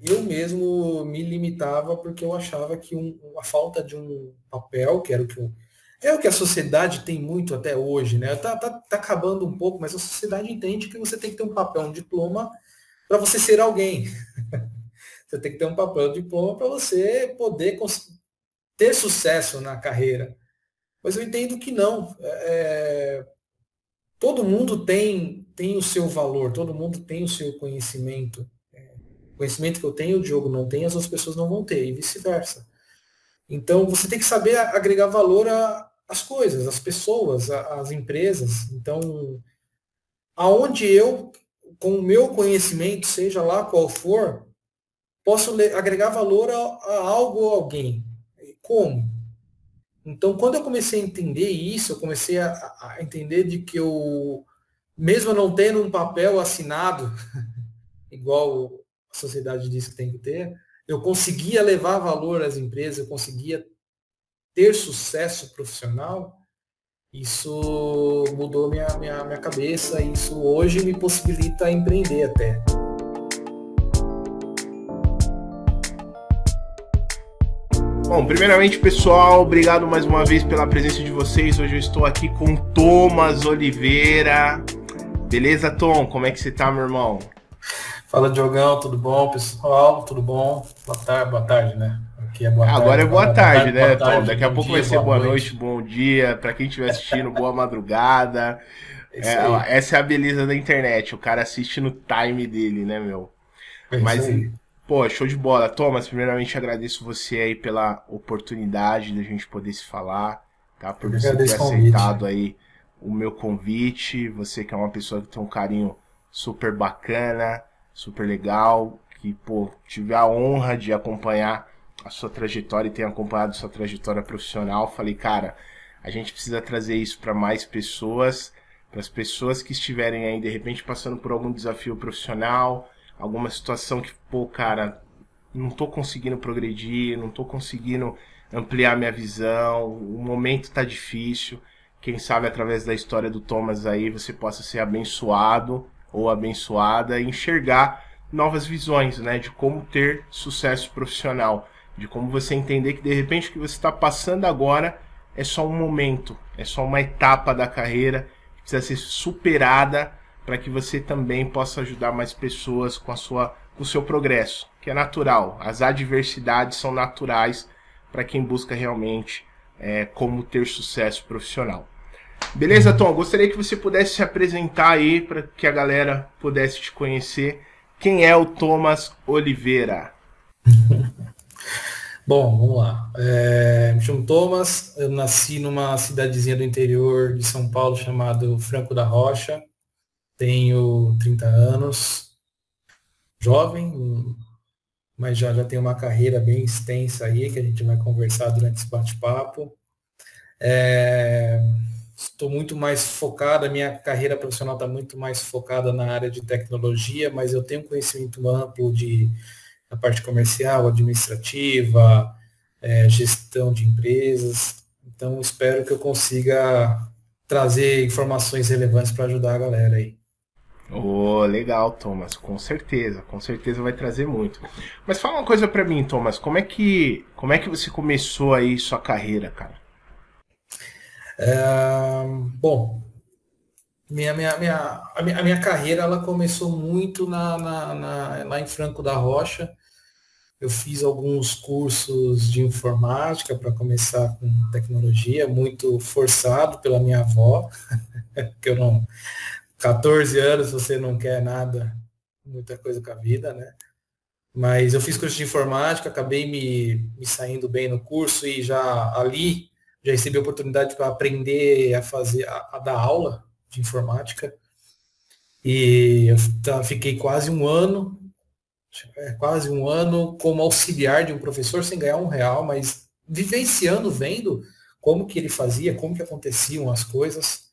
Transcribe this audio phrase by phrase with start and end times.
[0.00, 5.12] eu mesmo me limitava porque eu achava que um, a falta de um papel, que
[5.12, 5.40] era o que
[6.00, 8.36] é o que a sociedade tem muito até hoje, né?
[8.36, 11.42] Tá, tá, tá acabando um pouco, mas a sociedade entende que você tem que ter
[11.42, 12.50] um papel, um diploma
[13.08, 14.04] para você ser alguém.
[15.26, 17.78] você tem que ter um papel, um diploma para você poder
[18.76, 20.36] ter sucesso na carreira.
[21.02, 22.16] Mas eu entendo que não.
[22.20, 23.26] É,
[24.20, 28.48] todo mundo tem, tem o seu valor, todo mundo tem o seu conhecimento.
[29.38, 31.92] Conhecimento que eu tenho, o Diogo não tem, as outras pessoas não vão ter, e
[31.92, 32.66] vice-versa.
[33.48, 35.46] Então, você tem que saber agregar valor
[36.06, 38.70] às coisas, às pessoas, às empresas.
[38.72, 39.40] Então,
[40.36, 41.32] aonde eu,
[41.78, 44.46] com o meu conhecimento, seja lá qual for,
[45.24, 48.04] posso agregar valor a, a algo ou alguém.
[48.60, 49.08] Como?
[50.04, 54.44] Então, quando eu comecei a entender isso, eu comecei a, a entender de que eu,
[54.96, 57.12] mesmo não tendo um papel assinado,
[58.10, 58.77] igual
[59.10, 60.52] a sociedade diz que tem que ter,
[60.86, 63.64] eu conseguia levar valor às empresas, eu conseguia
[64.54, 66.36] ter sucesso profissional,
[67.12, 72.62] isso mudou minha, minha, minha cabeça, isso hoje me possibilita empreender até.
[78.08, 81.58] Bom, primeiramente, pessoal, obrigado mais uma vez pela presença de vocês.
[81.60, 84.64] Hoje eu estou aqui com Thomas Oliveira.
[85.28, 86.06] Beleza, Tom?
[86.06, 87.18] Como é que você tá, meu irmão?
[88.08, 90.02] Fala, Diogão, tudo bom, pessoal?
[90.02, 90.66] Tudo bom?
[90.86, 92.00] Boa tarde, boa tarde né?
[92.26, 94.24] Aqui é boa Agora tarde, é boa, boa tarde, tarde, né, Tom?
[94.24, 95.28] Daqui a pouco dia, vai ser boa, noite.
[95.28, 96.34] noite, bom dia.
[96.34, 98.58] Para quem estiver assistindo, boa madrugada.
[99.10, 101.14] É, essa é a beleza da internet.
[101.14, 103.32] O cara assiste no time dele, né, meu?
[103.90, 104.28] É Mas
[104.86, 105.68] Pô, show de bola.
[105.68, 110.44] Thomas, primeiramente agradeço você aí pela oportunidade da gente poder se falar,
[110.78, 110.92] tá?
[110.92, 112.54] Por você ter aceitado aí
[113.00, 114.28] o meu convite.
[114.28, 115.96] Você que é uma pessoa que tem um carinho
[116.30, 121.68] super bacana, super legal, que, pô, tive a honra de acompanhar
[122.04, 124.92] a sua trajetória e ter acompanhado a sua trajetória profissional.
[124.92, 125.56] Falei, cara,
[126.02, 128.52] a gente precisa trazer isso para mais pessoas,
[128.90, 134.00] para as pessoas que estiverem aí de repente passando por algum desafio profissional, alguma situação
[134.00, 135.02] que, pô, cara,
[135.52, 138.16] não tô conseguindo progredir, não tô conseguindo
[138.52, 141.60] ampliar minha visão, o momento tá difícil.
[142.00, 148.04] Quem sabe através da história do Thomas aí você possa ser abençoado ou abençoada enxergar
[148.32, 153.48] novas visões, né, de como ter sucesso profissional, de como você entender que de repente
[153.48, 155.00] o que você está passando agora
[155.36, 160.12] é só um momento, é só uma etapa da carreira que precisa ser superada
[160.44, 164.68] para que você também possa ajudar mais pessoas com a sua com o seu progresso,
[164.80, 165.56] que é natural.
[165.60, 167.70] As adversidades são naturais
[168.10, 169.46] para quem busca realmente
[169.78, 171.88] é, como ter sucesso profissional.
[172.54, 173.12] Beleza, Tom?
[173.14, 177.60] Gostaria que você pudesse se apresentar aí para que a galera pudesse te conhecer.
[177.98, 180.12] Quem é o Thomas Oliveira?
[182.26, 183.10] Bom, vamos lá.
[183.16, 188.94] É, me chamo Thomas, eu nasci numa cidadezinha do interior de São Paulo chamado Franco
[188.94, 189.62] da Rocha
[190.38, 192.30] tenho 30 anos,
[193.40, 194.36] jovem,
[195.16, 198.76] mas já, já tenho uma carreira bem extensa aí, que a gente vai conversar durante
[198.76, 199.76] esse bate-papo.
[200.60, 201.60] É,
[202.18, 206.42] estou muito mais focada, a minha carreira profissional está muito mais focada na área de
[206.42, 209.30] tecnologia, mas eu tenho conhecimento amplo de
[209.88, 212.34] a parte comercial, administrativa,
[212.82, 214.84] é, gestão de empresas.
[215.06, 217.00] Então, espero que eu consiga
[217.46, 220.18] trazer informações relevantes para ajudar a galera aí.
[220.90, 224.60] Oh, legal, Thomas, com certeza, com certeza vai trazer muito.
[225.06, 228.54] Mas fala uma coisa para mim, Thomas, como é que como é que você começou
[228.54, 229.77] aí sua carreira, cara?
[231.38, 232.24] É,
[232.56, 233.00] bom,
[234.10, 238.60] minha, minha, minha, a minha, a minha carreira ela começou muito na, na, na, lá
[238.60, 239.72] em Franco da Rocha.
[240.60, 247.70] Eu fiz alguns cursos de informática para começar com tecnologia, muito forçado pela minha avó,
[248.60, 249.06] que eu não
[249.78, 251.96] 14 anos você não quer nada,
[252.44, 253.74] muita coisa com a vida, né?
[254.52, 259.12] Mas eu fiz curso de informática, acabei me, me saindo bem no curso e já
[259.16, 259.67] ali
[260.08, 264.54] já recebi oportunidade para aprender a fazer, a, a, dar aula de informática.
[265.64, 268.18] E eu fiquei quase um ano,
[269.16, 274.10] é, quase um ano como auxiliar de um professor sem ganhar um real, mas vivenciando,
[274.10, 274.62] vendo
[275.00, 277.68] como que ele fazia, como que aconteciam as coisas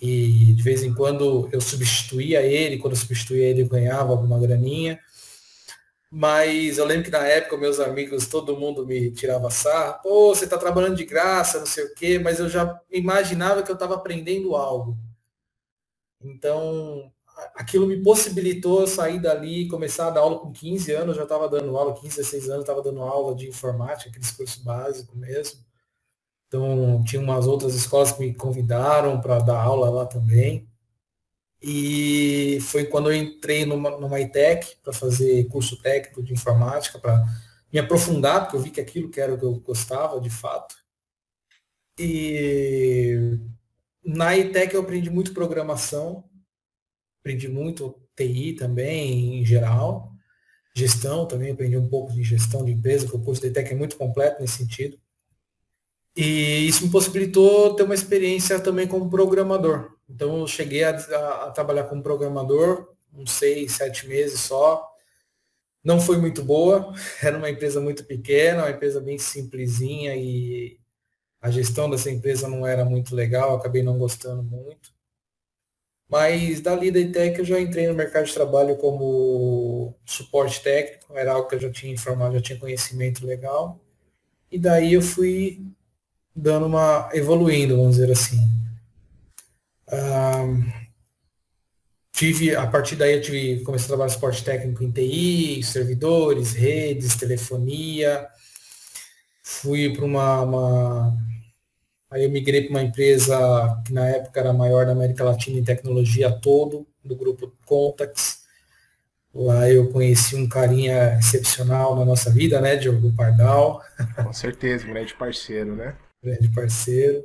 [0.00, 4.38] e de vez em quando eu substituía ele, quando eu substituía ele eu ganhava alguma
[4.38, 4.98] graninha.
[6.10, 10.44] Mas eu lembro que na época meus amigos, todo mundo me tirava sarro, pô, você
[10.44, 13.94] está trabalhando de graça, não sei o quê, mas eu já imaginava que eu estava
[13.94, 14.96] aprendendo algo.
[16.20, 17.12] Então,
[17.54, 21.76] aquilo me possibilitou sair dali, começar a dar aula com 15 anos, já estava dando
[21.76, 25.60] aula, 15, 16 anos, estava dando aula de informática, aqueles cursos básicos mesmo.
[26.48, 30.67] Então, tinha umas outras escolas que me convidaram para dar aula lá também.
[31.60, 37.24] E foi quando eu entrei numa, numa ITEC para fazer curso técnico de informática, para
[37.72, 40.76] me aprofundar, porque eu vi que aquilo que era o que eu gostava de fato.
[41.98, 43.38] E
[44.04, 46.24] na ITEC eu aprendi muito programação,
[47.20, 50.12] aprendi muito TI também, em geral.
[50.74, 53.76] Gestão também, aprendi um pouco de gestão de empresa, porque o curso da ITEC é
[53.76, 54.98] muito completo nesse sentido.
[56.16, 59.97] E isso me possibilitou ter uma experiência também como programador.
[60.08, 64.88] Então eu cheguei a, a, a trabalhar como programador, uns seis, sete meses só.
[65.84, 70.78] Não foi muito boa, era uma empresa muito pequena, uma empresa bem simplesinha e
[71.40, 74.92] a gestão dessa empresa não era muito legal, acabei não gostando muito.
[76.08, 81.48] Mas da ITEC eu já entrei no mercado de trabalho como suporte técnico, era algo
[81.48, 83.78] que eu já tinha informado, já tinha conhecimento legal.
[84.50, 85.62] E daí eu fui
[86.34, 88.38] dando uma evoluindo, vamos dizer assim.
[92.12, 97.14] Tive, a partir daí eu tive, comecei a trabalhar suporte técnico em TI, servidores, redes,
[97.14, 98.26] telefonia.
[99.42, 101.18] Fui para uma, uma,
[102.10, 105.58] Aí eu migrei para uma empresa que na época era a maior da América Latina
[105.58, 108.44] em tecnologia todo, do grupo Contax.
[109.34, 113.82] Lá eu conheci um carinha excepcional na nossa vida, né, Diogo Pardal.
[114.24, 115.96] Com certeza, grande parceiro, né?
[116.22, 117.24] Grande parceiro.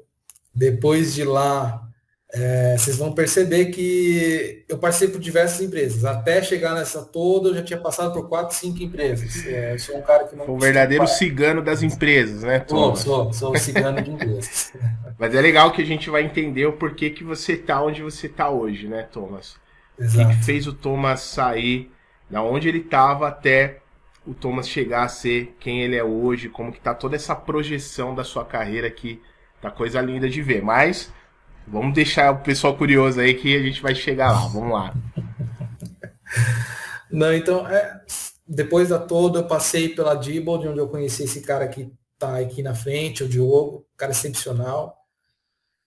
[0.54, 1.90] Depois de lá,
[2.36, 6.04] é, vocês vão perceber que eu passei por diversas empresas.
[6.04, 9.46] Até chegar nessa toda, eu já tinha passado por quatro, cinco empresas.
[9.46, 10.50] É, sou um cara que não.
[10.50, 12.66] O verdadeiro cigano das empresas, né?
[12.68, 14.74] Sou, sou, sou um cigano de empresas.
[15.20, 18.28] Mas é legal que a gente vai entender o porquê que você tá onde você
[18.28, 19.56] tá hoje, né, Thomas?
[20.00, 20.28] Exato.
[20.28, 21.92] O que, que fez o Thomas sair
[22.28, 23.78] da onde ele estava até
[24.26, 28.16] o Thomas chegar a ser quem ele é hoje, como que tá toda essa projeção
[28.16, 29.22] da sua carreira que
[29.62, 30.64] tá coisa linda de ver.
[30.64, 31.14] Mas
[31.68, 34.48] Vamos deixar o pessoal curioso aí que a gente vai chegar lá.
[34.48, 34.94] Vamos lá.
[37.12, 38.02] Não, então, é,
[38.48, 42.64] depois da toda, eu passei pela Dibold, onde eu conheci esse cara que tá aqui
[42.64, 44.98] na frente, o Diogo, cara excepcional.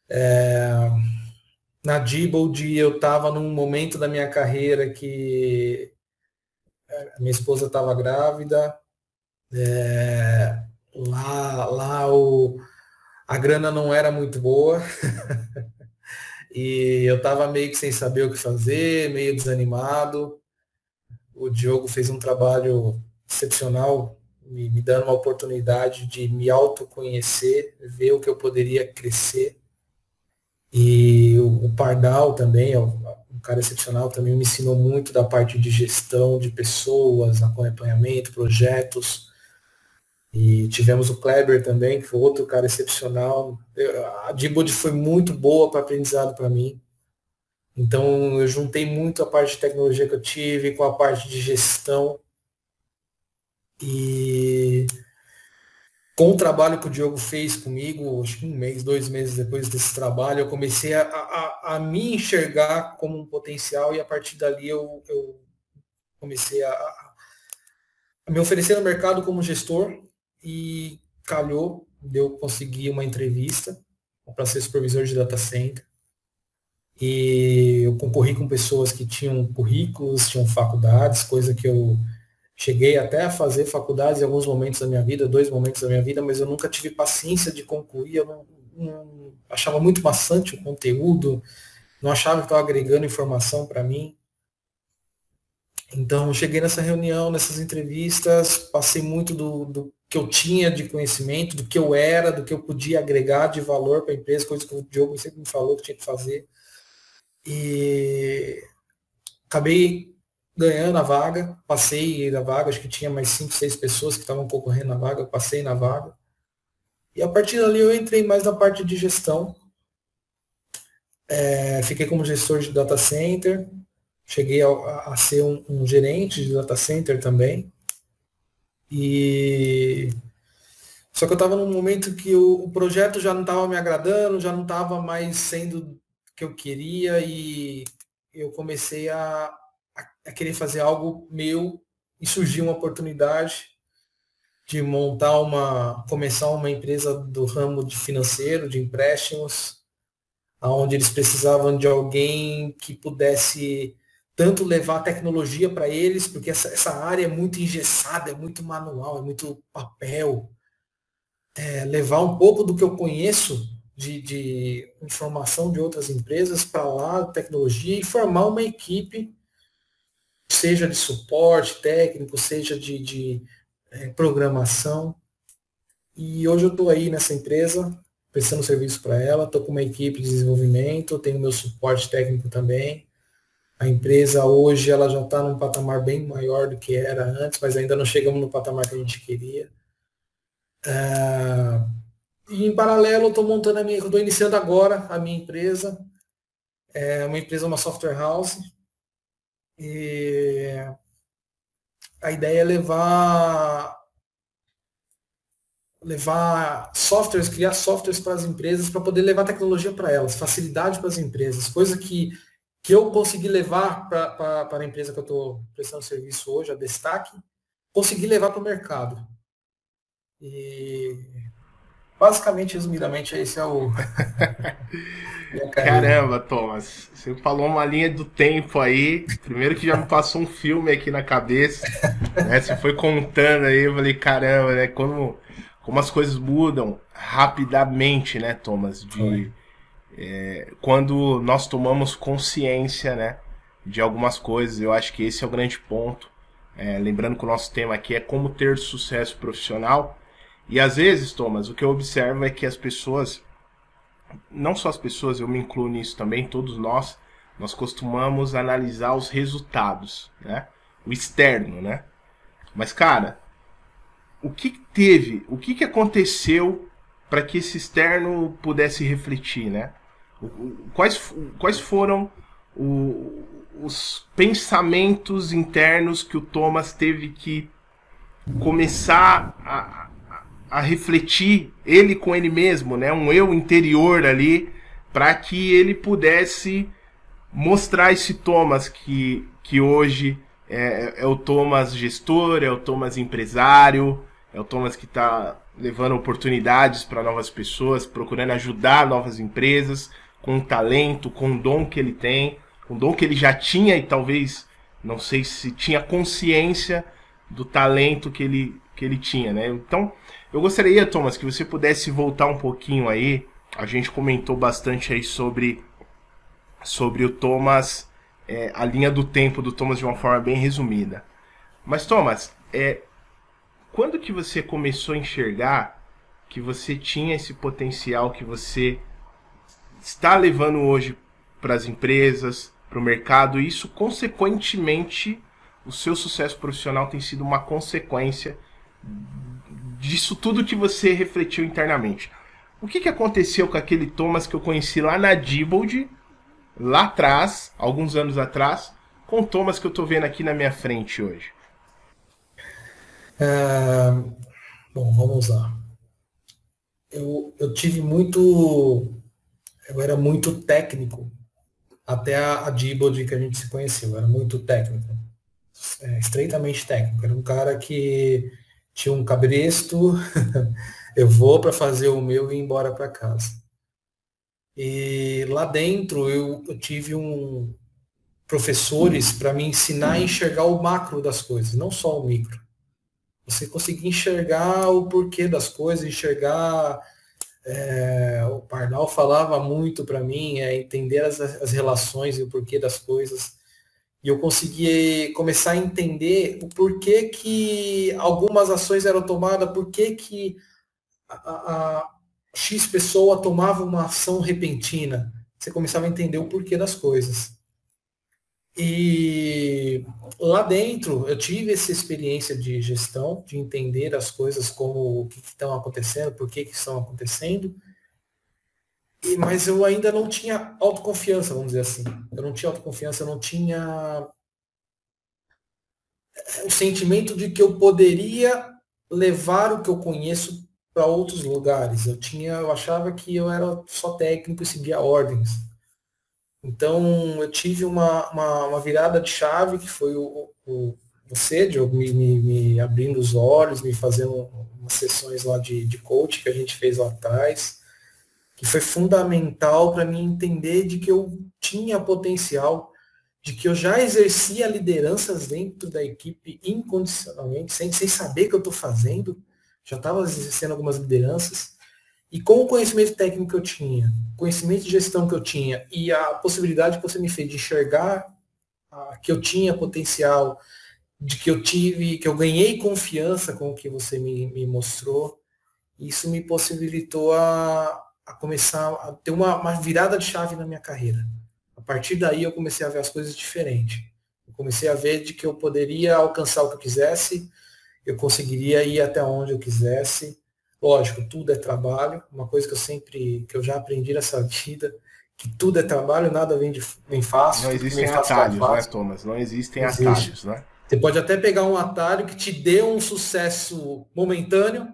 [0.08, 0.90] É,
[1.84, 5.93] na Dibold, eu estava num momento da minha carreira que
[6.88, 8.79] é, minha esposa estava grávida.
[9.52, 10.62] É,
[10.94, 12.58] lá, lá o
[13.26, 14.81] a grana não era muito boa.
[16.55, 20.40] e eu estava meio que sem saber o que fazer, meio desanimado.
[21.34, 28.12] O Diogo fez um trabalho excepcional, me, me dando uma oportunidade de me autoconhecer, ver
[28.12, 29.58] o que eu poderia crescer.
[30.72, 35.58] E o, o Pardal também, é um cara excepcional, também me ensinou muito da parte
[35.58, 39.25] de gestão de pessoas, acompanhamento, projetos.
[40.38, 43.58] E tivemos o Kleber também, que foi outro cara excepcional.
[44.26, 46.78] A Dibod foi muito boa para aprendizado para mim.
[47.74, 51.40] Então eu juntei muito a parte de tecnologia que eu tive com a parte de
[51.40, 52.20] gestão.
[53.80, 54.86] E
[56.14, 59.70] com o trabalho que o Diogo fez comigo, acho que um mês, dois meses depois
[59.70, 64.36] desse trabalho, eu comecei a, a, a me enxergar como um potencial e a partir
[64.36, 65.40] dali eu, eu
[66.20, 66.72] comecei a,
[68.26, 70.06] a me oferecer no mercado como gestor
[70.48, 73.76] e calhou de eu conseguir uma entrevista
[74.36, 75.84] para ser supervisor de data center.
[77.00, 81.98] E eu concorri com pessoas que tinham currículos, tinham faculdades, coisa que eu
[82.55, 86.00] cheguei até a fazer faculdades em alguns momentos da minha vida, dois momentos da minha
[86.00, 90.62] vida, mas eu nunca tive paciência de concluir, eu não, não achava muito maçante o
[90.62, 91.43] conteúdo,
[92.00, 94.17] não achava que estava agregando informação para mim.
[95.93, 101.56] Então, cheguei nessa reunião, nessas entrevistas, passei muito do, do que eu tinha de conhecimento,
[101.56, 104.67] do que eu era, do que eu podia agregar de valor para a empresa, coisa
[104.67, 106.46] que o Diogo sempre me falou que tinha que fazer.
[107.44, 108.63] E
[109.48, 110.15] acabei
[110.56, 114.48] ganhando a vaga, passei na vaga, acho que tinha mais cinco, seis pessoas que estavam
[114.48, 116.17] concorrendo na vaga, passei na vaga.
[117.15, 119.55] E a partir dali eu entrei mais na parte de gestão.
[121.29, 123.69] É, fiquei como gestor de data center,
[124.25, 124.69] cheguei a,
[125.06, 127.72] a ser um, um gerente de data center também.
[128.90, 130.10] E
[131.12, 134.38] só que eu estava num momento que o, o projeto já não estava me agradando,
[134.38, 136.00] já não estava mais sendo o
[136.36, 137.84] que eu queria e
[138.34, 139.46] eu comecei a,
[139.96, 141.82] a, a querer fazer algo meu
[142.20, 143.70] e surgiu uma oportunidade
[144.66, 149.78] de montar uma, começar uma empresa do ramo de financeiro, de empréstimos,
[150.60, 153.96] onde eles precisavam de alguém que pudesse
[154.36, 159.19] tanto levar tecnologia para eles, porque essa, essa área é muito engessada, é muito manual,
[159.19, 160.50] é muito papel.
[161.56, 163.66] É, levar um pouco do que eu conheço
[163.96, 169.34] de, de informação de outras empresas para lá, tecnologia, e formar uma equipe,
[170.52, 173.43] seja de suporte técnico, seja de, de
[173.90, 175.14] é, programação.
[176.14, 177.98] E hoje eu estou aí nessa empresa,
[178.31, 183.06] prestando serviço para ela, estou com uma equipe de desenvolvimento, tenho meu suporte técnico também.
[183.78, 187.76] A empresa hoje ela já está num patamar bem maior do que era antes, mas
[187.76, 189.70] ainda não chegamos no patamar que a gente queria.
[190.86, 191.96] Uh,
[192.48, 195.98] e em paralelo, estou montando a minha, estou iniciando agora a minha empresa.
[196.94, 198.58] É uma empresa, uma software house.
[199.78, 200.76] E
[202.22, 203.96] a ideia é levar
[206.02, 211.08] levar softwares, criar softwares para as empresas para poder levar tecnologia para elas, facilidade para
[211.08, 212.30] as empresas, coisa que,
[212.86, 217.36] que eu consegui levar para a empresa que eu estou prestando serviço hoje, a Destaque,
[217.93, 219.19] consegui levar para o mercado.
[220.40, 221.19] E
[222.16, 223.90] basicamente, resumidamente, esse é o.
[225.74, 229.26] Caramba, Thomas, você falou uma linha do tempo aí.
[229.43, 231.88] Primeiro que já me passou um filme aqui na cabeça.
[232.36, 232.60] Né?
[232.60, 234.86] Você foi contando aí, eu falei, caramba, né?
[234.86, 235.36] Como,
[235.82, 239.05] como as coisas mudam rapidamente, né, Thomas?
[239.05, 239.52] De,
[240.17, 243.39] é, quando nós tomamos consciência, né?
[243.85, 246.31] De algumas coisas, eu acho que esse é o grande ponto.
[246.77, 250.19] É, lembrando que o nosso tema aqui é como ter sucesso profissional.
[250.69, 253.43] E às vezes, Thomas, o que eu observo é que as pessoas,
[254.51, 257.19] não só as pessoas, eu me incluo nisso também, todos nós,
[257.58, 260.67] nós costumamos analisar os resultados, né?
[261.06, 262.05] O externo, né?
[262.75, 263.39] Mas, cara,
[264.43, 266.89] o que teve, o que, aconteceu
[267.31, 269.93] para que esse externo pudesse refletir, né?
[270.93, 272.31] Quais, quais foram
[272.76, 273.43] o,
[273.82, 277.69] os pensamentos internos que o Thomas teve que
[278.60, 280.08] começar a,
[280.70, 283.12] a refletir ele com ele mesmo, né?
[283.12, 284.69] Um eu interior ali,
[285.12, 286.88] para que ele pudesse
[287.52, 290.38] mostrar esse Thomas que, que hoje
[290.69, 296.14] é, é, o Thomas gestor, é o Thomas empresário, é o Thomas que está levando
[296.14, 300.10] oportunidades para novas pessoas, procurando ajudar novas empresas
[300.46, 303.53] com o talento, com o dom que ele tem, com o dom que ele já
[303.53, 304.65] tinha e talvez
[305.03, 307.05] não sei se tinha consciência
[307.50, 309.67] do talento que ele, que ele tinha, né?
[309.67, 310.12] Então,
[310.53, 313.44] eu gostaria, Thomas, que você pudesse voltar um pouquinho aí.
[313.76, 315.82] A gente comentou bastante aí sobre,
[316.82, 318.08] sobre o Thomas,
[318.46, 321.24] é, a linha do tempo do Thomas de uma forma bem resumida.
[321.84, 323.00] Mas, Thomas, é,
[323.93, 326.00] quando que você começou a enxergar
[326.48, 329.00] que você tinha esse potencial que você
[330.06, 331.19] está levando hoje
[331.60, 335.43] para as empresas, para o mercado, e isso, consequentemente,
[335.84, 338.56] o seu sucesso profissional tem sido uma consequência
[339.98, 342.31] disso tudo que você refletiu internamente.
[342.81, 346.08] O que, que aconteceu com aquele Thomas que eu conheci lá na Dibold,
[346.79, 348.94] lá atrás, alguns anos atrás,
[349.27, 351.51] com o Thomas que eu estou vendo aqui na minha frente hoje?
[353.41, 354.13] É...
[354.94, 355.77] Bom, vamos lá.
[357.10, 359.13] Eu, eu tive muito.
[359.88, 361.31] Eu era muito técnico
[362.06, 364.10] até a, a que a gente se conheceu.
[364.10, 365.06] Eu era muito técnico.
[366.00, 367.24] É, estreitamente técnico.
[367.24, 368.52] Era um cara que
[368.94, 370.14] tinha um cabresto,
[371.16, 373.50] eu vou para fazer o meu e ir embora para casa.
[374.76, 377.74] E lá dentro eu, eu tive um
[378.46, 382.60] professores para me ensinar a enxergar o macro das coisas, não só o micro.
[383.44, 387.00] Você conseguir enxergar o porquê das coisas, enxergar.
[387.67, 392.79] É, o Parnal falava muito para mim, é entender as, as relações e o porquê
[392.79, 393.56] das coisas
[394.27, 400.56] e eu consegui começar a entender o porquê que algumas ações eram tomadas, por que
[401.29, 402.11] a, a,
[402.53, 405.32] X pessoa tomava uma ação repentina.
[405.56, 407.56] Você começava a entender o porquê das coisas.
[408.78, 410.04] E
[410.38, 415.38] lá dentro eu tive essa experiência de gestão, de entender as coisas como o que
[415.38, 417.74] estão acontecendo, por que, que estão acontecendo.
[419.24, 422.04] E, mas eu ainda não tinha autoconfiança, vamos dizer assim.
[422.30, 424.28] Eu não tinha autoconfiança, eu não tinha
[426.66, 428.72] o sentimento de que eu poderia
[429.10, 432.06] levar o que eu conheço para outros lugares.
[432.06, 435.66] Eu tinha, eu achava que eu era só técnico e seguia ordens.
[436.63, 440.94] Então eu tive uma, uma, uma virada de chave que foi o, o
[441.29, 444.48] você, Diogo, me, me, me, abrindo os olhos, me fazendo
[444.79, 447.81] umas sessões lá de, de coach que a gente fez lá atrás
[448.56, 452.91] que foi fundamental para mim entender de que eu tinha potencial
[453.43, 458.55] de que eu já exercia lideranças dentro da equipe incondicionalmente, sem, sem saber o que
[458.56, 459.41] eu estou fazendo,
[459.84, 461.75] já estava exercendo algumas lideranças,
[462.30, 466.10] e com o conhecimento técnico que eu tinha, conhecimento de gestão que eu tinha, e
[466.12, 468.26] a possibilidade que você me fez de enxergar
[468.90, 470.60] ah, que eu tinha potencial,
[471.20, 475.40] de que eu tive, que eu ganhei confiança com o que você me, me mostrou,
[475.98, 480.80] isso me possibilitou a, a começar a ter uma, uma virada de chave na minha
[480.80, 481.26] carreira.
[481.76, 484.12] A partir daí eu comecei a ver as coisas diferente.
[484.46, 487.50] Eu comecei a ver de que eu poderia alcançar o que eu quisesse,
[488.04, 490.38] eu conseguiria ir até onde eu quisesse.
[490.86, 494.94] Lógico, tudo é trabalho, uma coisa que eu sempre, que eu já aprendi nessa vida,
[495.36, 497.64] que tudo é trabalho, nada vem, de, vem fácil.
[497.64, 499.24] Não existem atalhos, né, Thomas?
[499.24, 500.06] Não existem Existe.
[500.06, 500.64] atalhos, né?
[500.86, 504.93] Você pode até pegar um atalho que te dê um sucesso momentâneo,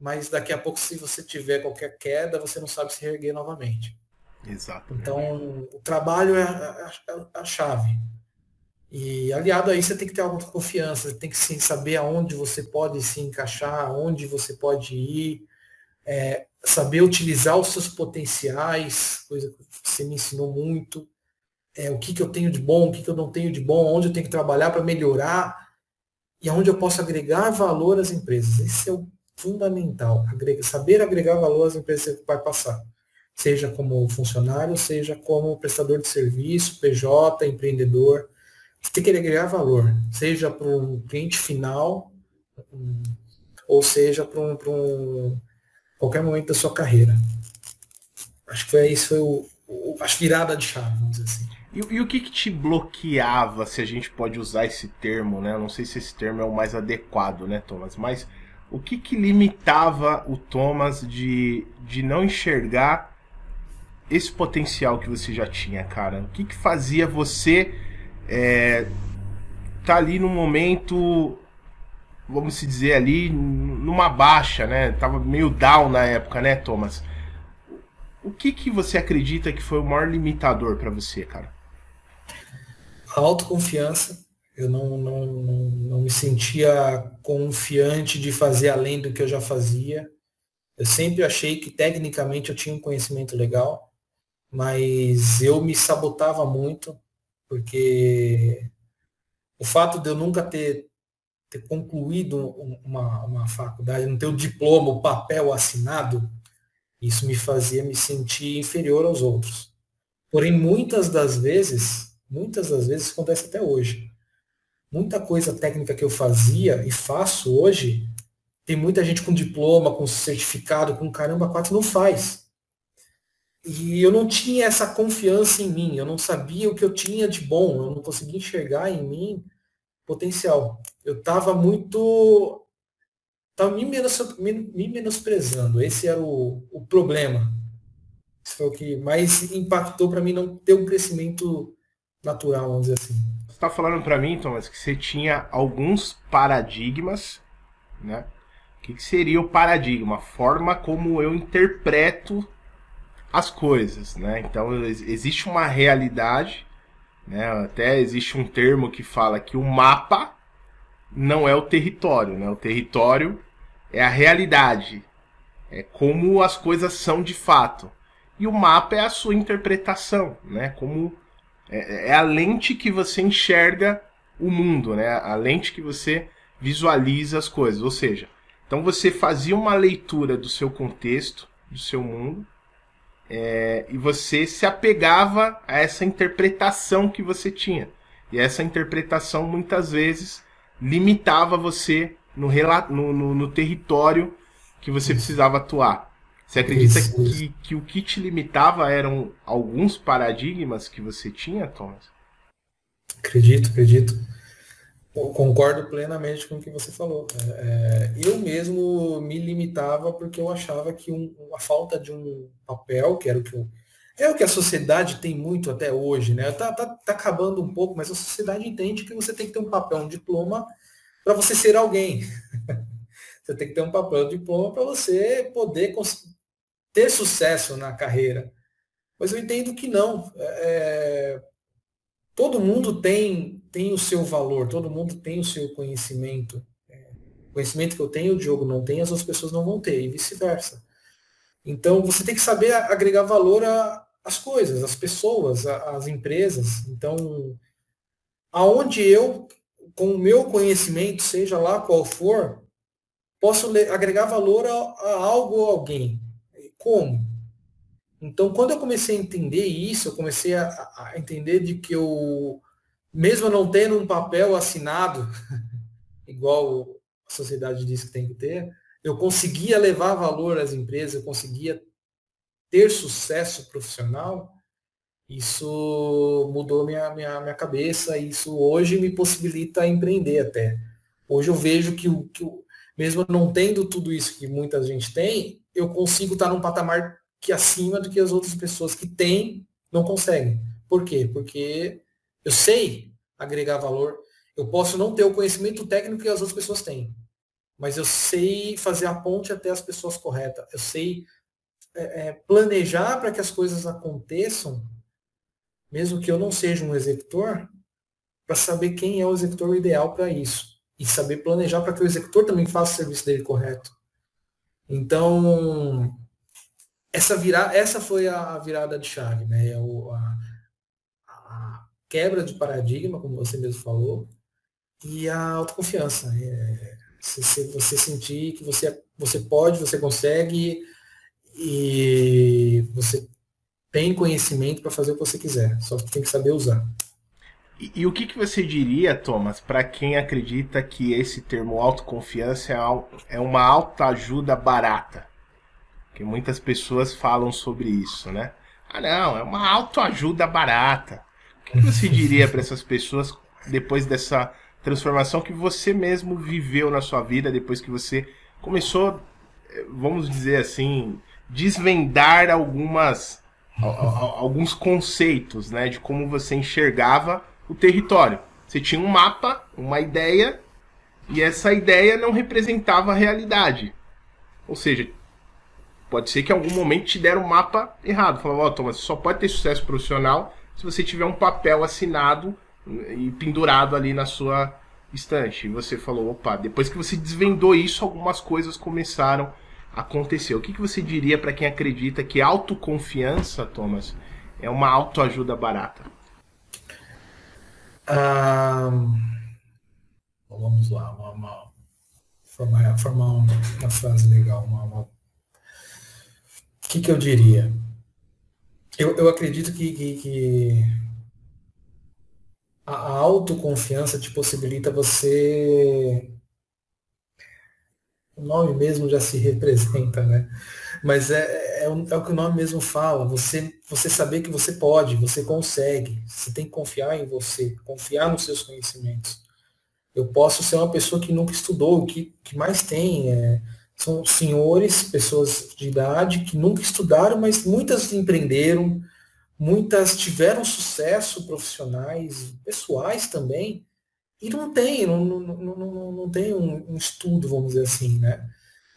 [0.00, 3.98] mas daqui a pouco, se você tiver qualquer queda, você não sabe se erguer novamente.
[4.46, 4.94] Exato.
[4.94, 6.90] Então, o trabalho é a,
[7.34, 7.90] a, a, chave.
[8.96, 11.96] E aliado a isso, você tem que ter alguma confiança, você tem que sim, saber
[11.96, 15.44] aonde você pode se encaixar, aonde você pode ir,
[16.06, 21.08] é, saber utilizar os seus potenciais, coisa que você me ensinou muito,
[21.76, 23.60] é, o que, que eu tenho de bom, o que, que eu não tenho de
[23.60, 25.70] bom, onde eu tenho que trabalhar para melhorar
[26.40, 28.60] e aonde eu posso agregar valor às empresas.
[28.60, 32.80] Esse é o fundamental, agrega, saber agregar valor às empresas que vai passar,
[33.34, 38.30] seja como funcionário, seja como prestador de serviço, PJ, empreendedor.
[38.84, 42.12] Você tem que agregar valor, seja para um cliente final,
[43.66, 45.40] ou seja para um, um,
[45.98, 47.16] qualquer momento da sua carreira.
[48.46, 51.48] Acho que foi isso, foi o, o, a virada de chave, vamos dizer assim.
[51.72, 55.54] E, e, o que, que, te bloqueava, se a gente pode usar esse termo, né?
[55.54, 57.96] Eu não sei se esse termo é o mais adequado, né, Thomas?
[57.96, 58.28] Mas
[58.70, 63.16] o que, que limitava o Thomas de, de não enxergar
[64.10, 66.20] esse potencial que você já tinha, cara?
[66.20, 67.74] O que, que fazia você
[68.28, 68.86] é,
[69.84, 71.38] tá ali no momento,
[72.28, 74.92] vamos se dizer ali, numa baixa, né?
[74.92, 77.02] Tava meio down na época, né, Thomas?
[78.22, 81.52] O que que você acredita que foi o maior limitador para você, cara?
[83.14, 84.24] A autoconfiança
[84.56, 89.40] eu não, não, não, não me sentia confiante de fazer além do que eu já
[89.40, 90.08] fazia.
[90.76, 93.92] Eu sempre achei que tecnicamente eu tinha um conhecimento legal,
[94.50, 96.96] mas eu me sabotava muito,
[97.54, 98.68] porque
[99.58, 100.88] o fato de eu nunca ter,
[101.48, 102.48] ter concluído
[102.84, 106.28] uma, uma faculdade, não ter o diploma, o papel assinado,
[107.00, 109.72] isso me fazia me sentir inferior aos outros.
[110.30, 114.12] Porém, muitas das vezes, muitas das vezes acontece até hoje
[114.94, 118.08] muita coisa técnica que eu fazia e faço hoje,
[118.64, 122.43] tem muita gente com diploma, com certificado, com caramba, quatro não faz.
[123.64, 127.26] E eu não tinha essa confiança em mim, eu não sabia o que eu tinha
[127.26, 129.44] de bom, eu não conseguia enxergar em mim
[130.06, 130.82] potencial.
[131.04, 132.60] Eu estava muito.
[133.52, 135.80] Estava me, menos, me, me, menosprezando.
[135.80, 137.52] Esse era o, o problema.
[138.44, 141.74] Isso foi o que mais impactou para mim não ter um crescimento
[142.22, 147.40] natural, vamos dizer assim está falando para mim, Thomas, que você tinha alguns paradigmas,
[148.00, 148.26] né?
[148.78, 150.16] O que, que seria o paradigma?
[150.16, 152.46] A forma como eu interpreto
[153.34, 154.38] as coisas, né?
[154.38, 156.64] Então existe uma realidade,
[157.26, 157.50] né?
[157.64, 160.36] Até existe um termo que fala que o mapa
[161.10, 162.48] não é o território, né?
[162.48, 163.40] O território
[163.92, 165.02] é a realidade,
[165.68, 167.90] é como as coisas são de fato.
[168.38, 170.68] E o mapa é a sua interpretação, né?
[170.68, 171.12] Como
[171.68, 174.00] é, é a lente que você enxerga
[174.38, 175.08] o mundo, né?
[175.08, 176.28] A lente que você
[176.60, 177.82] visualiza as coisas.
[177.82, 178.28] Ou seja,
[178.64, 182.46] então você fazia uma leitura do seu contexto, do seu mundo,
[183.36, 187.88] é, e você se apegava a essa interpretação que você tinha.
[188.32, 190.42] E essa interpretação muitas vezes
[190.80, 192.48] limitava você no,
[192.90, 194.34] no, no, no território
[194.80, 196.12] que você precisava atuar.
[196.46, 197.54] Você acredita isso, que, isso.
[197.62, 202.04] que o que te limitava eram alguns paradigmas que você tinha, Thomas?
[203.18, 204.14] Acredito, acredito.
[205.14, 207.26] Eu concordo plenamente com o que você falou.
[207.56, 212.50] É, é, eu mesmo me limitava porque eu achava que um, a falta de um
[212.66, 213.68] papel, que era o que eu,
[214.16, 216.50] é o que a sociedade tem muito até hoje, né?
[216.52, 219.58] Tá, tá, tá acabando um pouco, mas a sociedade entende que você tem que ter
[219.58, 220.66] um papel, um diploma
[221.24, 222.22] para você ser alguém.
[223.42, 225.94] você tem que ter um papel, um diploma para você poder
[226.92, 228.52] ter sucesso na carreira.
[229.18, 230.32] Mas eu entendo que não.
[230.36, 231.42] É, é,
[232.34, 236.64] todo mundo tem, tem o seu valor, todo mundo tem o seu conhecimento.
[236.88, 237.10] É,
[237.52, 240.08] conhecimento que eu tenho, o Diogo não tem, as outras pessoas não vão ter, e
[240.08, 240.80] vice-versa.
[241.64, 243.64] Então você tem que saber agregar valor
[244.24, 246.86] as coisas, as pessoas, as empresas.
[246.86, 247.58] Então,
[248.52, 249.48] aonde eu,
[249.96, 252.62] com o meu conhecimento, seja lá qual for,
[253.40, 256.20] posso agregar valor a, a algo ou alguém.
[256.78, 257.26] Como?
[258.20, 262.62] Então, quando eu comecei a entender isso, eu comecei a, a entender de que eu,
[263.14, 265.28] mesmo não tendo um papel assinado,
[266.26, 266.96] igual
[267.26, 268.68] a sociedade diz que tem que ter,
[269.04, 271.80] eu conseguia levar valor às empresas, eu conseguia
[272.68, 274.52] ter sucesso profissional,
[275.28, 280.78] isso mudou minha, minha, minha cabeça, isso hoje me possibilita empreender até.
[281.28, 282.64] Hoje eu vejo que, o, que o,
[282.98, 287.52] mesmo não tendo tudo isso que muita gente tem, eu consigo estar num patamar que
[287.52, 290.60] acima do que as outras pessoas que têm não conseguem.
[290.88, 291.28] Por quê?
[291.32, 292.02] Porque
[292.44, 294.18] eu sei agregar valor.
[294.56, 297.14] Eu posso não ter o conhecimento técnico que as outras pessoas têm
[297.78, 300.66] mas eu sei fazer a ponte até as pessoas corretas.
[300.72, 301.26] Eu sei
[301.94, 304.84] é, é, planejar para que as coisas aconteçam,
[305.90, 307.68] mesmo que eu não seja um executor,
[308.46, 310.74] para saber quem é o executor ideal para isso.
[310.98, 313.90] E saber planejar para que o executor também faça o serviço dele correto.
[314.88, 316.16] Então,
[317.12, 319.68] essa, vira, essa foi a virada de chave, né?
[319.68, 320.33] É a,
[322.14, 324.28] quebra de paradigma, como você mesmo falou,
[325.04, 326.32] e a autoconfiança.
[326.40, 330.80] É, você, você sentir que você, você pode, você consegue
[331.56, 333.26] e você
[333.90, 336.86] tem conhecimento para fazer o que você quiser, só que tem que saber usar.
[337.80, 342.72] E, e o que, que você diria, Thomas, para quem acredita que esse termo autoconfiança
[342.72, 345.26] é, é uma autoajuda barata?
[346.14, 348.52] Que muitas pessoas falam sobre isso, né?
[348.88, 351.24] Ah, não, é uma autoajuda barata.
[351.66, 357.00] O que, você diria para essas pessoas depois dessa transformação que você mesmo viveu na
[357.00, 358.28] sua vida depois que você
[358.60, 359.20] começou,
[359.70, 363.42] eh, vamos dizer assim, desvendar algumas
[363.80, 368.38] alguns conceitos, né, de como você enxergava o território.
[368.66, 370.60] Você tinha um mapa, uma ideia,
[371.28, 373.92] e essa ideia não representava a realidade.
[374.68, 375.08] Ou seja,
[376.08, 378.40] pode ser que em algum momento te deram um mapa errado.
[378.40, 382.56] Falava, ó, oh, Thomas, só pode ter sucesso profissional se você tiver um papel assinado
[382.86, 384.74] e pendurado ali na sua
[385.12, 385.66] estante.
[385.66, 389.52] E você falou, opa, depois que você desvendou isso, algumas coisas começaram
[389.94, 390.54] a acontecer.
[390.54, 394.16] O que, que você diria para quem acredita que autoconfiança, Thomas,
[394.60, 396.02] é uma autoajuda barata?
[400.48, 401.72] vamos lá, uma, uma,
[402.42, 404.64] formar, formar uma, uma frase legal.
[404.64, 405.00] Uma, uma...
[405.00, 405.08] O
[406.82, 407.72] que, que eu diria?
[408.98, 410.84] Eu, eu acredito que, que, que
[412.86, 416.30] a autoconfiança te possibilita você.
[418.36, 420.48] O nome mesmo já se representa, né?
[421.02, 423.26] Mas é, é, é, o que o nome mesmo fala.
[423.26, 426.22] Você, você saber que você pode, você consegue.
[426.26, 429.42] Você tem que confiar em você, confiar nos seus conhecimentos.
[430.14, 433.60] Eu posso ser uma pessoa que nunca estudou, o que, que mais tem é,
[433.96, 439.00] são senhores, pessoas de idade que nunca estudaram, mas muitas empreenderam,
[439.58, 443.86] muitas tiveram sucesso profissionais, pessoais também,
[444.42, 448.46] e não tem, não, não, não, não tem um, um, estudo, vamos dizer assim, né?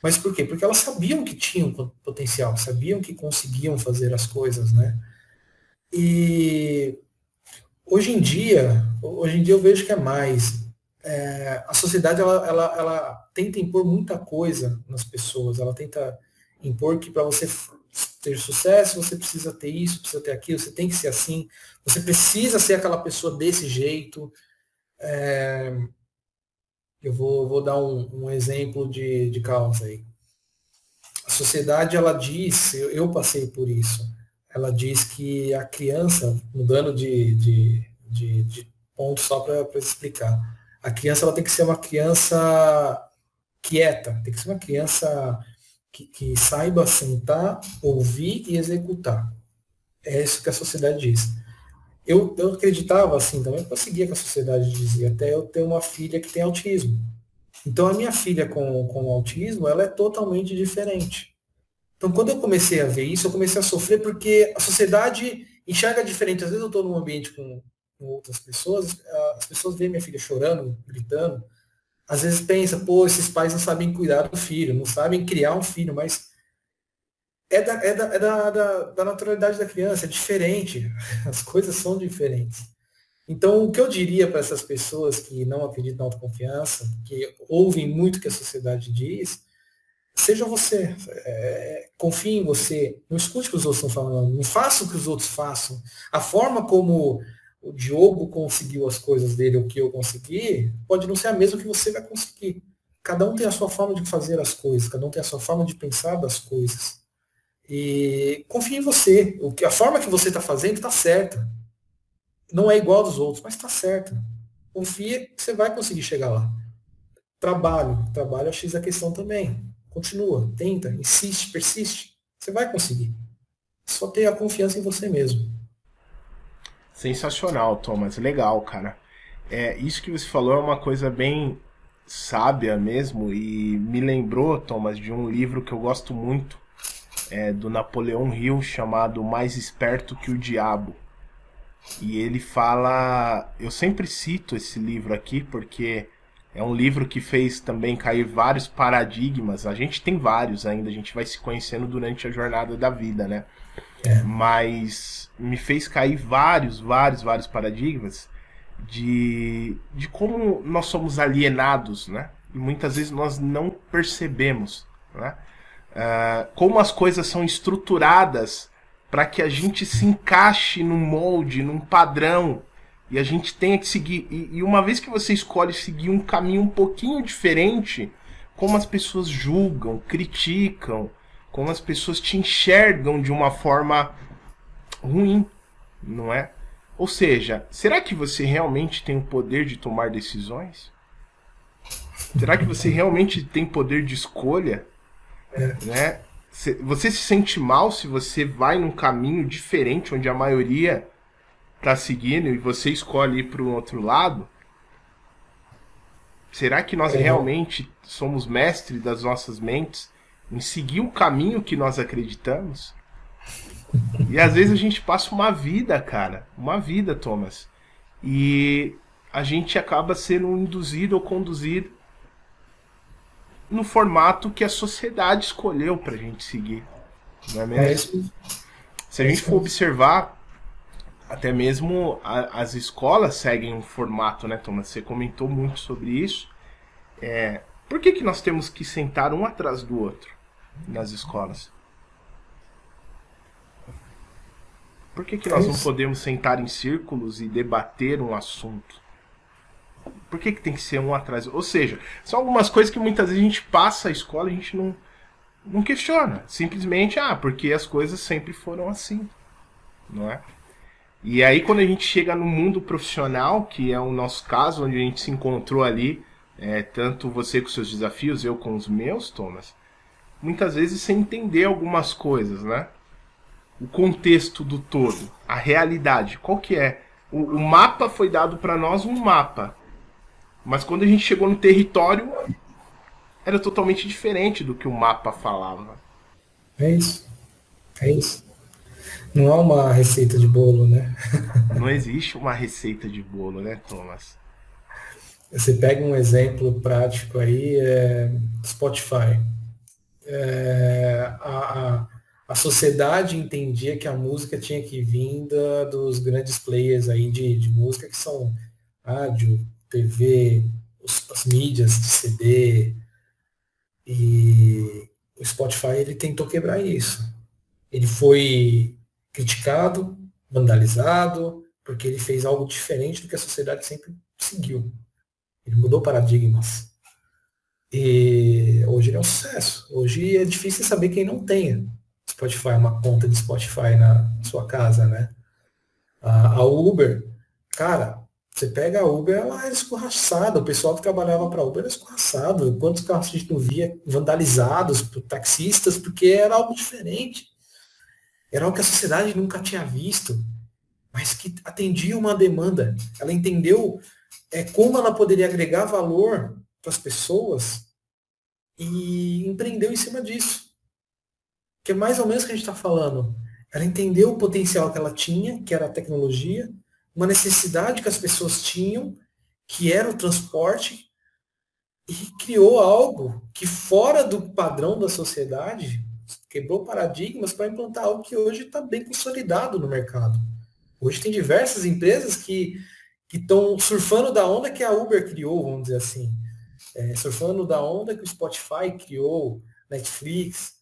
[0.04, 0.44] Mas por quê?
[0.44, 1.72] Porque elas sabiam que tinham
[2.04, 5.00] potencial, sabiam que conseguiam fazer as coisas, né?
[5.92, 7.00] E
[7.86, 10.67] hoje em dia, hoje em dia eu vejo que é mais.
[11.10, 16.20] É, a sociedade ela, ela, ela tenta impor muita coisa nas pessoas, ela tenta
[16.62, 17.48] impor que para você
[18.22, 21.48] ter sucesso, você precisa ter isso, precisa ter aquilo, você tem que ser assim,
[21.86, 24.30] você precisa ser aquela pessoa desse jeito.
[25.00, 25.74] É...
[27.02, 30.04] Eu vou, vou dar um, um, exemplo de, de causa aí.
[31.26, 34.06] A sociedade, ela diz, eu, eu passei por isso,
[34.50, 40.57] ela diz que a criança, mudando de, de, de, de ponto só para explicar,
[40.88, 43.10] a criança ela tem que ser uma criança
[43.62, 45.38] quieta, tem que ser uma criança
[45.92, 49.30] que, que saiba sentar, ouvir e executar.
[50.06, 51.28] É isso que a sociedade diz.
[52.06, 55.82] Eu, eu acreditava assim também, eu seguia que a sociedade dizia, até eu ter uma
[55.82, 56.98] filha que tem autismo.
[57.66, 61.36] Então a minha filha com, com autismo, ela é totalmente diferente.
[61.98, 66.02] Então quando eu comecei a ver isso, eu comecei a sofrer porque a sociedade enxerga
[66.02, 66.46] diferente.
[66.46, 67.62] Às vezes eu estou num ambiente com,
[67.98, 68.98] com outras pessoas,
[69.36, 71.44] as pessoas veem minha filha chorando, gritando,
[72.08, 75.64] às vezes pensa, pô, esses pais não sabem cuidar do filho, não sabem criar um
[75.64, 76.30] filho, mas
[77.50, 80.90] é da, é da, é da, da, da naturalidade da criança, é diferente.
[81.28, 82.62] As coisas são diferentes.
[83.28, 87.90] Então, o que eu diria para essas pessoas que não acreditam na autoconfiança, que ouvem
[87.90, 89.42] muito o que a sociedade diz,
[90.18, 94.44] Seja você, é, confie em você, não escute o que os outros estão falando, não
[94.44, 95.80] faça o que os outros façam.
[96.12, 97.22] A forma como
[97.68, 101.60] o Diogo conseguiu as coisas dele, o que eu consegui, pode não ser a mesma
[101.60, 102.64] que você vai conseguir.
[103.04, 105.40] Cada um tem a sua forma de fazer as coisas, cada um tem a sua
[105.40, 107.02] forma de pensar das coisas.
[107.70, 109.38] E confie em você.
[109.42, 111.46] O que, a forma que você está fazendo está certa.
[112.52, 114.18] Não é igual dos outros, mas está certa.
[114.74, 116.50] Confia que você vai conseguir chegar lá.
[117.40, 118.06] Trabalho.
[118.14, 119.66] Trabalho é X a questão também.
[119.90, 122.14] Continua, tenta, insiste, persiste.
[122.40, 123.14] Você vai conseguir.
[123.86, 125.57] Só ter a confiança em você mesmo.
[126.98, 128.18] Sensacional, Thomas.
[128.18, 128.98] Legal, cara.
[129.52, 131.60] É, isso que você falou é uma coisa bem
[132.08, 136.58] sábia mesmo e me lembrou, Thomas, de um livro que eu gosto muito,
[137.30, 140.96] é, do Napoleão Hill, chamado Mais Esperto que o Diabo.
[142.02, 143.54] E ele fala.
[143.60, 146.10] Eu sempre cito esse livro aqui porque
[146.56, 149.68] é um livro que fez também cair vários paradigmas.
[149.68, 153.28] A gente tem vários ainda, a gente vai se conhecendo durante a jornada da vida,
[153.28, 153.46] né?
[154.06, 154.22] É.
[154.24, 158.30] Mas me fez cair vários, vários, vários paradigmas
[158.80, 162.30] de, de como nós somos alienados, né?
[162.54, 165.36] E muitas vezes nós não percebemos, né?
[165.92, 168.70] Uh, como as coisas são estruturadas
[169.10, 172.62] para que a gente se encaixe num molde, num padrão,
[173.10, 174.28] e a gente tenha que seguir.
[174.30, 178.12] E, e, uma vez que você escolhe seguir um caminho um pouquinho diferente,
[178.56, 181.10] como as pessoas julgam, criticam,
[181.58, 184.14] como as pessoas te enxergam de uma forma
[185.02, 185.44] ruim,
[186.04, 186.52] não é?
[186.96, 190.92] Ou seja, será que você realmente tem o poder de tomar decisões?
[192.38, 194.86] Será que você realmente tem poder de escolha?
[195.52, 195.76] É.
[195.84, 196.22] Né?
[196.82, 201.08] Você se sente mal se você vai num caminho diferente onde a maioria
[201.78, 204.48] está seguindo e você escolhe ir para o outro lado?
[206.52, 207.18] Será que nós é.
[207.18, 210.16] realmente somos mestres das nossas mentes
[210.52, 212.94] em seguir o caminho que nós acreditamos?
[214.30, 217.68] E às vezes a gente passa uma vida, cara, uma vida, Thomas,
[218.24, 218.96] e
[219.32, 221.90] a gente acaba sendo induzido ou conduzido
[223.70, 226.84] no formato que a sociedade escolheu para a gente seguir.
[227.54, 228.32] Não é mesmo?
[228.46, 228.50] É
[229.10, 230.42] Se a gente for observar,
[231.30, 234.88] até mesmo a, as escolas seguem um formato, né, Thomas?
[234.88, 236.50] Você comentou muito sobre isso.
[237.22, 240.37] É, por que, que nós temos que sentar um atrás do outro
[240.88, 241.72] nas escolas?
[245.18, 249.02] Por que, que nós não podemos sentar em círculos e debater um assunto?
[250.30, 251.48] Por que, que tem que ser um atrás?
[251.48, 254.56] Ou seja, são algumas coisas que muitas vezes a gente passa a escola e a
[254.56, 254.96] gente não,
[255.66, 256.44] não questiona.
[256.48, 259.28] Simplesmente, ah, porque as coisas sempre foram assim.
[260.08, 260.40] Não é?
[261.24, 264.98] E aí, quando a gente chega no mundo profissional, que é o nosso caso, onde
[264.98, 266.24] a gente se encontrou ali,
[266.60, 269.76] é, tanto você com seus desafios, eu com os meus, Thomas,
[270.42, 272.88] muitas vezes sem entender algumas coisas, né?
[273.80, 277.02] O contexto do todo, a realidade, qual que é?
[277.32, 279.76] O, o mapa foi dado para nós um mapa.
[280.66, 282.32] Mas quando a gente chegou no território,
[283.46, 285.96] era totalmente diferente do que o mapa falava.
[286.78, 287.28] É isso.
[288.02, 288.46] É isso.
[289.34, 291.16] Não há uma receita de bolo, né?
[291.76, 294.38] Não existe uma receita de bolo, né, Thomas?
[295.52, 298.32] Você pega um exemplo prático aí, é
[298.66, 299.40] Spotify.
[300.30, 302.08] É, a,
[302.48, 307.58] a, sociedade entendia que a música tinha que vir da, dos grandes players aí de,
[307.58, 308.54] de música, que são
[309.04, 310.70] rádio, TV,
[311.02, 312.96] os, as mídias de CD.
[314.06, 315.10] E
[315.40, 317.24] o Spotify ele tentou quebrar isso.
[317.92, 318.98] Ele foi
[319.32, 320.18] criticado,
[320.52, 324.92] vandalizado, porque ele fez algo diferente do que a sociedade sempre seguiu.
[325.66, 326.97] Ele mudou paradigmas.
[327.92, 329.88] E hoje ele é um sucesso.
[329.92, 331.86] Hoje é difícil saber quem não tenha
[332.30, 335.30] Spotify, uma conta de Spotify na sua casa, né?
[336.22, 337.26] A, a Uber,
[337.70, 338.22] cara,
[338.54, 340.60] você pega a Uber, ela era escorraçada.
[340.60, 342.76] O pessoal que trabalhava para a Uber era escorraçado.
[342.78, 347.48] Quantos carros a gente não via vandalizados por taxistas, porque era algo diferente.
[348.52, 350.44] Era algo que a sociedade nunca tinha visto,
[351.14, 352.96] mas que atendia uma demanda.
[353.20, 354.00] Ela entendeu
[354.52, 356.58] é, como ela poderia agregar valor
[356.90, 357.88] as pessoas
[358.78, 360.68] e empreendeu em cima disso.
[361.84, 363.36] Que é mais ou menos o que a gente está falando.
[363.74, 366.72] Ela entendeu o potencial que ela tinha, que era a tecnologia,
[367.16, 369.16] uma necessidade que as pessoas tinham,
[369.68, 371.12] que era o transporte,
[372.08, 376.06] e criou algo que fora do padrão da sociedade,
[376.50, 380.40] quebrou paradigmas para implantar algo que hoje está bem consolidado no mercado.
[381.00, 382.78] Hoje tem diversas empresas que
[383.32, 386.34] estão surfando da onda que a Uber criou, vamos dizer assim.
[386.96, 390.76] É, surfando da onda que o Spotify criou, Netflix.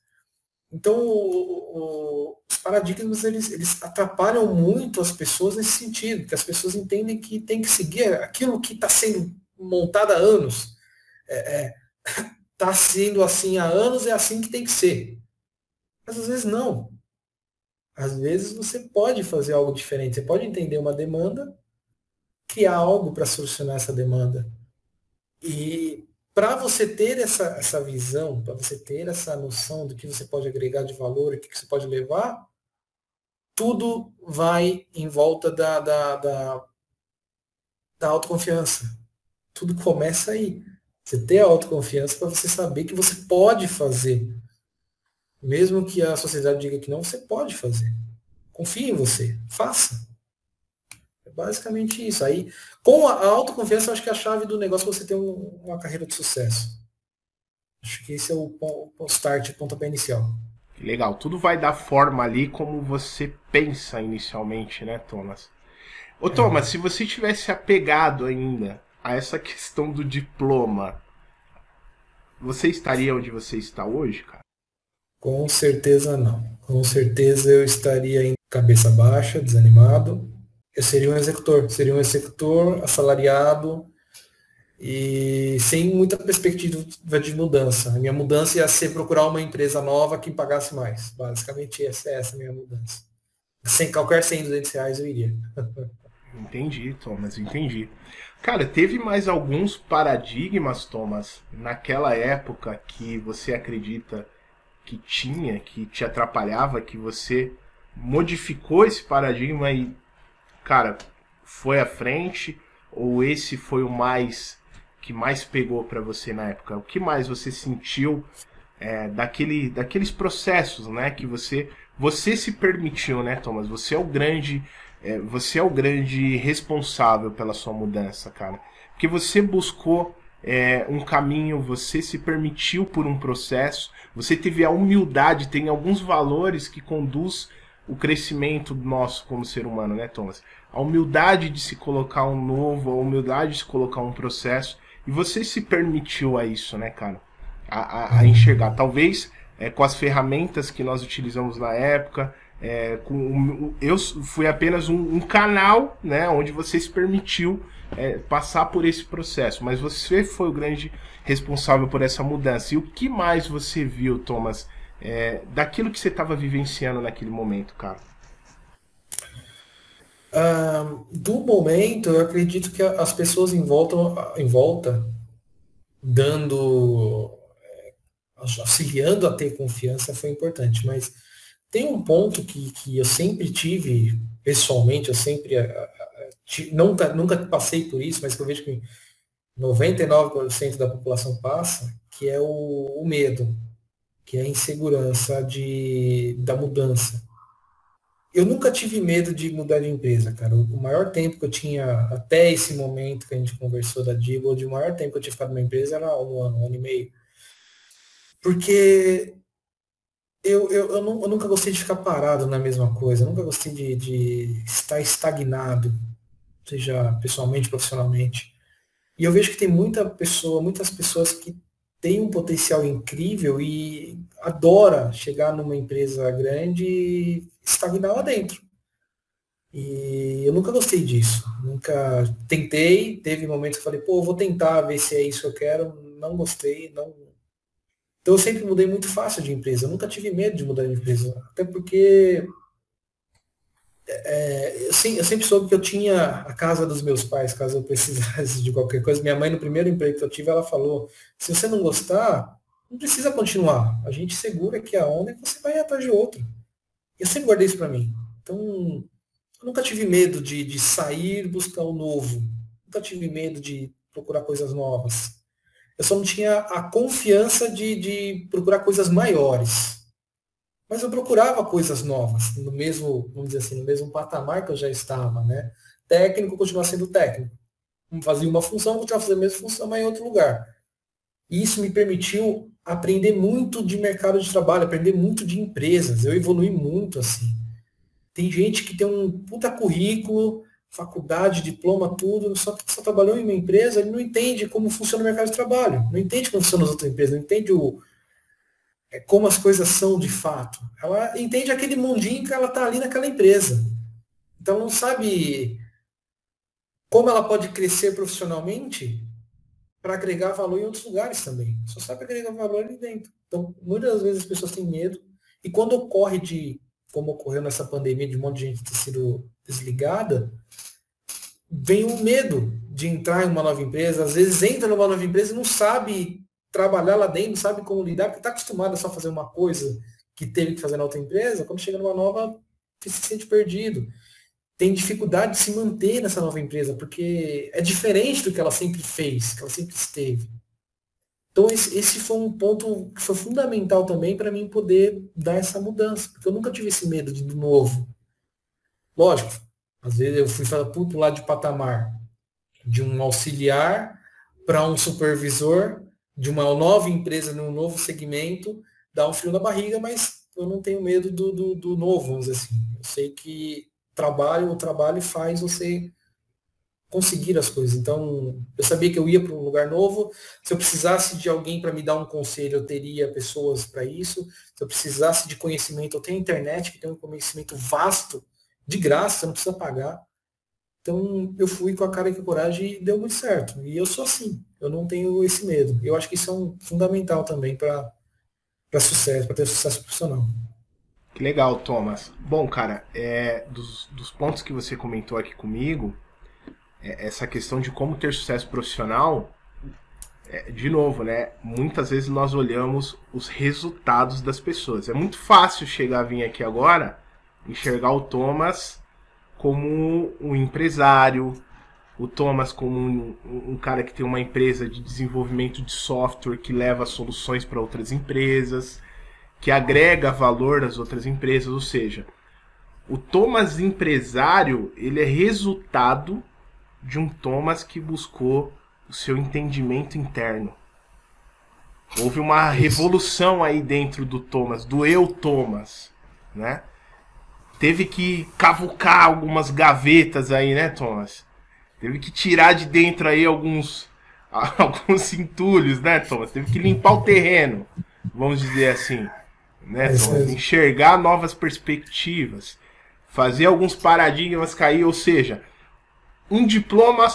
[0.71, 6.43] Então, o, o, os paradigmas eles, eles atrapalham muito as pessoas nesse sentido, que as
[6.43, 10.75] pessoas entendem que tem que seguir aquilo que está sendo montado há anos.
[11.27, 11.75] Está é, é,
[12.58, 15.19] tá sendo assim há anos, é assim que tem que ser.
[16.05, 16.91] Mas às vezes não.
[17.95, 20.15] Às vezes você pode fazer algo diferente.
[20.15, 21.58] Você pode entender uma demanda,
[22.47, 24.51] criar algo para solucionar essa demanda.
[25.41, 30.26] E para você ter essa, essa visão, para você ter essa noção do que você
[30.26, 32.45] pode agregar de valor o que você pode levar,
[33.56, 36.65] tudo vai em volta da, da, da,
[37.98, 38.86] da autoconfiança.
[39.54, 40.62] Tudo começa aí.
[41.06, 44.28] Você ter a autoconfiança para você saber que você pode fazer.
[45.41, 47.93] Mesmo que a sociedade diga que não, você pode fazer.
[48.52, 49.39] Confie em você.
[49.48, 50.05] Faça.
[51.36, 52.24] Basicamente isso.
[52.24, 55.60] Aí, com a autoconfiança, acho que é a chave do negócio é você ter um,
[55.63, 56.82] uma carreira de sucesso.
[57.84, 58.56] Acho que esse é o,
[58.98, 60.26] o start, o pontapé inicial.
[60.80, 61.15] Legal.
[61.15, 65.50] Tudo vai dar forma ali como você pensa inicialmente, né, Thomas?
[66.19, 66.71] Ô, Thomas, é.
[66.71, 71.02] se você tivesse apegado ainda a essa questão do diploma,
[72.39, 74.39] você estaria onde você está hoje, cara?
[75.19, 76.43] Com certeza não.
[76.62, 80.35] Com certeza eu estaria em cabeça baixa, desanimado,
[80.76, 83.86] eu seria um executor, seria um executor assalariado
[84.80, 87.90] e sem muita perspectiva de mudança.
[87.90, 91.12] A minha mudança ia ser procurar uma empresa nova que pagasse mais.
[91.12, 93.04] Basicamente essa é essa minha mudança.
[93.64, 95.34] Sem qualquer 100, 200 reais eu iria.
[96.38, 97.88] Entendi, Thomas, entendi.
[98.42, 104.28] Cara, teve mais alguns paradigmas, Thomas, naquela época que você acredita
[104.84, 107.54] que tinha, que te atrapalhava, que você
[107.96, 109.96] modificou esse paradigma e
[110.65, 110.97] cara,
[111.43, 112.60] foi à frente
[112.91, 114.58] ou esse foi o mais
[115.01, 116.75] que mais pegou para você na época?
[116.75, 118.25] O que mais você sentiu
[118.80, 123.67] é, daquele, daqueles processos, né, que você você se permitiu, né, Thomas?
[123.67, 124.63] Você é o grande
[125.04, 128.60] é, você é o grande responsável pela sua mudança, cara,
[128.91, 134.69] porque você buscou é, um caminho, você se permitiu por um processo, você teve a
[134.69, 137.49] humildade, tem alguns valores que conduz
[137.88, 140.43] o crescimento nosso como ser humano, né, Thomas?
[140.71, 144.78] A humildade de se colocar um novo, a humildade de se colocar um processo.
[145.08, 147.21] E você se permitiu a isso, né, cara?
[147.69, 148.71] A, a, a enxergar.
[148.71, 154.89] Talvez é, com as ferramentas que nós utilizamos na época, é, com, eu fui apenas
[154.89, 157.62] um, um, canal, né, onde você se permitiu
[157.95, 159.63] é, passar por esse processo.
[159.63, 160.91] Mas você foi o grande
[161.24, 162.74] responsável por essa mudança.
[162.74, 164.67] E o que mais você viu, Thomas,
[165.01, 167.99] é, daquilo que você estava vivenciando naquele momento, cara?
[170.31, 173.95] Uh, do momento, eu acredito que as pessoas em volta,
[174.38, 175.05] em volta
[176.03, 177.31] dando,
[177.62, 177.93] é,
[178.36, 181.13] auxiliando a ter confiança foi importante, mas
[181.71, 185.55] tem um ponto que, que eu sempre tive, pessoalmente, eu sempre,
[186.73, 188.81] nunca, nunca passei por isso, mas que eu vejo que
[189.58, 193.55] 99% da população passa, que é o, o medo
[194.26, 197.24] que é a insegurança de, da mudança.
[198.34, 200.54] Eu nunca tive medo de mudar de empresa, cara.
[200.56, 204.54] O maior tempo que eu tinha, até esse momento que a gente conversou da Digo,
[204.54, 206.80] o maior tempo que eu tinha ficado numa empresa era um ano, um ano e
[206.80, 207.12] meio.
[208.42, 209.36] Porque
[210.44, 213.42] eu, eu, eu, não, eu nunca gostei de ficar parado na mesma coisa, eu nunca
[213.44, 215.94] gostei de, de estar estagnado,
[216.66, 218.54] seja pessoalmente, profissionalmente.
[219.18, 221.58] E eu vejo que tem muita pessoa, muitas pessoas que
[222.06, 228.62] tem um potencial incrível e adora chegar numa empresa grande e estagnar lá dentro.
[229.74, 231.44] E eu nunca gostei disso.
[231.63, 235.54] Nunca tentei, teve momentos que falei, pô, vou tentar ver se é isso que eu
[235.54, 236.00] quero.
[236.20, 237.12] Não gostei, não.
[238.22, 239.88] Então eu sempre mudei muito fácil de empresa.
[239.88, 241.36] Eu nunca tive medo de mudar de empresa.
[241.50, 242.48] Até porque
[244.08, 247.78] é, eu, sim, eu sempre soube que eu tinha a casa dos meus pais, caso
[247.78, 249.22] eu precisasse de qualquer coisa.
[249.22, 252.98] Minha mãe, no primeiro emprego que eu tive, ela falou: se você não gostar, não
[252.98, 254.00] precisa continuar.
[254.06, 256.46] A gente segura que a onda e você vai atrás de outro.
[257.20, 258.13] Eu sempre guardei isso para mim.
[258.41, 258.58] Então,
[259.62, 262.44] eu nunca tive medo de, de sair buscar o novo.
[262.86, 265.36] Nunca tive medo de procurar coisas novas.
[265.98, 270.04] Eu só não tinha a confiança de, de procurar coisas maiores.
[270.96, 274.77] Mas eu procurava coisas novas, no mesmo, vamos dizer assim, no mesmo patamar que eu
[274.77, 275.69] já estava, né?
[276.08, 277.54] Técnico continua sendo técnico.
[278.23, 280.65] Fazia uma função, continuava fazendo a mesma função, mas em outro lugar.
[281.50, 286.23] E isso me permitiu aprender muito de mercado de trabalho, aprender muito de empresas.
[286.23, 287.48] Eu evolui muito assim.
[288.33, 293.52] Tem gente que tem um puta currículo, faculdade, diploma, tudo, só só trabalhou em uma
[293.52, 296.91] empresa, ele não entende como funciona o mercado de trabalho, não entende como funcionam as
[296.91, 298.00] outras empresas, não entende o,
[299.16, 300.80] é, como as coisas são de fato.
[301.02, 303.82] Ela entende aquele mundinho que ela está ali naquela empresa.
[304.60, 305.80] Então não sabe
[307.10, 309.24] como ela pode crescer profissionalmente
[310.02, 311.78] para agregar valor em outros lugares também.
[311.88, 313.32] Só sabe agregar valor ali dentro.
[313.48, 315.18] Então, muitas das vezes as pessoas têm medo.
[315.63, 319.50] E quando ocorre de, como ocorreu nessa pandemia, de um monte de gente ter sido
[319.66, 320.52] desligada,
[321.72, 324.26] vem o medo de entrar em uma nova empresa.
[324.26, 326.44] Às vezes entra numa nova empresa e não sabe
[326.76, 329.98] trabalhar lá dentro, sabe como lidar, porque está acostumado a só fazer uma coisa
[330.36, 331.63] que teve que fazer na outra empresa.
[331.63, 332.60] Quando chega numa nova,
[333.02, 334.06] se sente perdido
[334.78, 339.02] tem dificuldade de se manter nessa nova empresa, porque é diferente do que ela sempre
[339.02, 340.50] fez, que ela sempre esteve.
[341.52, 346.30] Então esse, foi um ponto que foi fundamental também para mim poder dar essa mudança,
[346.30, 348.08] porque eu nunca tive esse medo de do novo.
[349.15, 349.54] Lógico,
[350.02, 350.65] às vezes eu fui
[351.10, 352.12] pular de patamar
[352.86, 354.19] de um auxiliar
[354.65, 356.04] para um supervisor
[356.38, 358.81] de uma nova empresa num novo segmento,
[359.13, 362.46] dá um frio na barriga, mas eu não tenho medo do, do, do novo, vamos
[362.46, 362.75] dizer assim.
[362.98, 366.12] Eu sei que trabalho, o trabalho faz você
[367.10, 367.98] conseguir as coisas.
[367.98, 370.31] Então, eu sabia que eu ia para um lugar novo.
[370.63, 374.46] Se eu precisasse de alguém para me dar um conselho, eu teria pessoas para isso.
[374.75, 378.44] Se eu precisasse de conhecimento, eu tenho internet, que tem um conhecimento vasto,
[378.88, 380.21] de graça, não precisa pagar.
[381.06, 383.79] Então, eu fui com a cara e com a coragem e deu muito certo.
[383.83, 385.99] E eu sou assim, eu não tenho esse medo.
[386.03, 388.12] Eu acho que isso é um fundamental também para
[388.99, 390.43] sucesso, para ter sucesso profissional.
[391.35, 392.33] Que legal, Thomas.
[392.39, 396.17] Bom, cara, é, dos, dos pontos que você comentou aqui comigo,
[396.99, 399.56] é, essa questão de como ter sucesso profissional,
[400.49, 401.51] é, de novo, né?
[401.62, 405.08] Muitas vezes nós olhamos os resultados das pessoas.
[405.08, 407.19] É muito fácil chegar a vir aqui agora,
[407.67, 409.04] enxergar o Thomas
[409.58, 411.53] como um empresário,
[412.17, 416.71] o Thomas como um, um cara que tem uma empresa de desenvolvimento de software que
[416.71, 419.01] leva soluções para outras empresas
[419.60, 422.25] que agrega valor às outras empresas, ou seja,
[423.10, 426.43] o Thomas empresário, ele é resultado
[427.01, 428.73] de um Thomas que buscou
[429.10, 430.73] o seu entendimento interno.
[432.19, 436.12] Houve uma revolução aí dentro do Thomas, do eu Thomas,
[436.53, 436.83] né?
[437.80, 441.46] Teve que cavucar algumas gavetas aí, né, Thomas?
[442.00, 444.10] Teve que tirar de dentro aí alguns
[444.52, 446.52] alguns entulhos, né, Thomas?
[446.52, 447.86] Teve que limpar o terreno,
[448.34, 449.28] vamos dizer assim
[449.86, 452.78] né, é enxergar novas perspectivas,
[453.28, 455.63] fazer alguns paradigmas cair, ou seja,
[456.50, 457.28] um diploma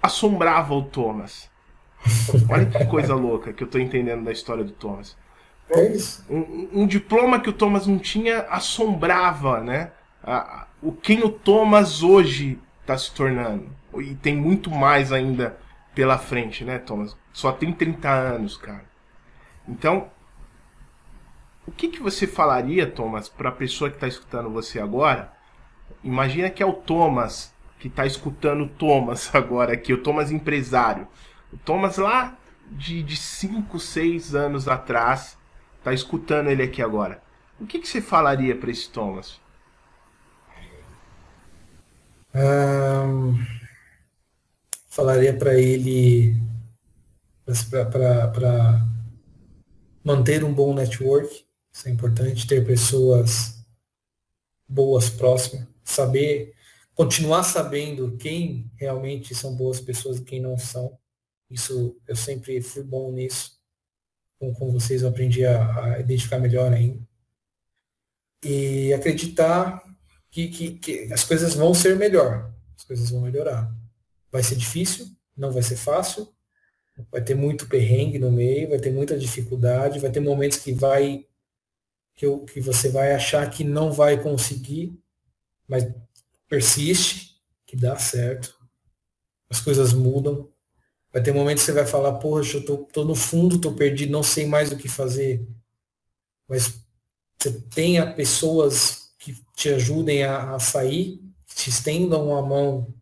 [0.00, 1.50] assombrava o Thomas.
[2.48, 5.16] Olha que coisa louca que eu estou entendendo da história do Thomas.
[5.70, 6.24] É isso.
[6.30, 9.90] Um, um, diploma que o Thomas não tinha assombrava, né?
[10.22, 13.68] A, o quem o Thomas hoje está se tornando.
[13.98, 15.58] E tem muito mais ainda
[15.94, 17.16] pela frente, né, Thomas?
[17.32, 18.84] Só tem 30 anos, cara.
[19.66, 20.08] Então,
[21.66, 25.32] o que, que você falaria, Thomas, para a pessoa que está escutando você agora?
[26.04, 31.08] Imagina que é o Thomas que está escutando o Thomas agora aqui, o Thomas empresário.
[31.52, 32.36] O Thomas lá
[32.70, 35.36] de 5, 6 anos atrás
[35.86, 37.22] está escutando ele aqui agora.
[37.60, 39.40] O que, que você falaria para esse Thomas?
[42.34, 43.38] Um,
[44.88, 46.34] falaria para ele
[47.90, 48.84] para
[50.04, 53.64] manter um bom network, isso é importante, ter pessoas
[54.68, 56.52] boas próximas, saber,
[56.94, 60.98] continuar sabendo quem realmente são boas pessoas e quem não são.
[61.48, 63.55] Isso eu sempre fui bom nisso.
[64.38, 67.00] Com, com vocês eu aprendi a, a identificar melhor ainda.
[68.44, 69.82] E acreditar
[70.30, 73.74] que, que, que as coisas vão ser melhor, as coisas vão melhorar.
[74.30, 75.06] Vai ser difícil,
[75.36, 76.28] não vai ser fácil,
[77.10, 81.26] vai ter muito perrengue no meio, vai ter muita dificuldade, vai ter momentos que vai
[82.16, 84.98] que, eu, que você vai achar que não vai conseguir,
[85.68, 85.86] mas
[86.48, 88.58] persiste, que dá certo.
[89.50, 90.50] As coisas mudam.
[91.12, 94.12] Vai ter momentos que você vai falar, poxa, eu tô, tô no fundo, tô perdido,
[94.12, 95.46] não sei mais o que fazer.
[96.48, 96.80] Mas
[97.38, 101.20] você tenha pessoas que te ajudem a, a sair,
[101.54, 102.94] te estendam a mão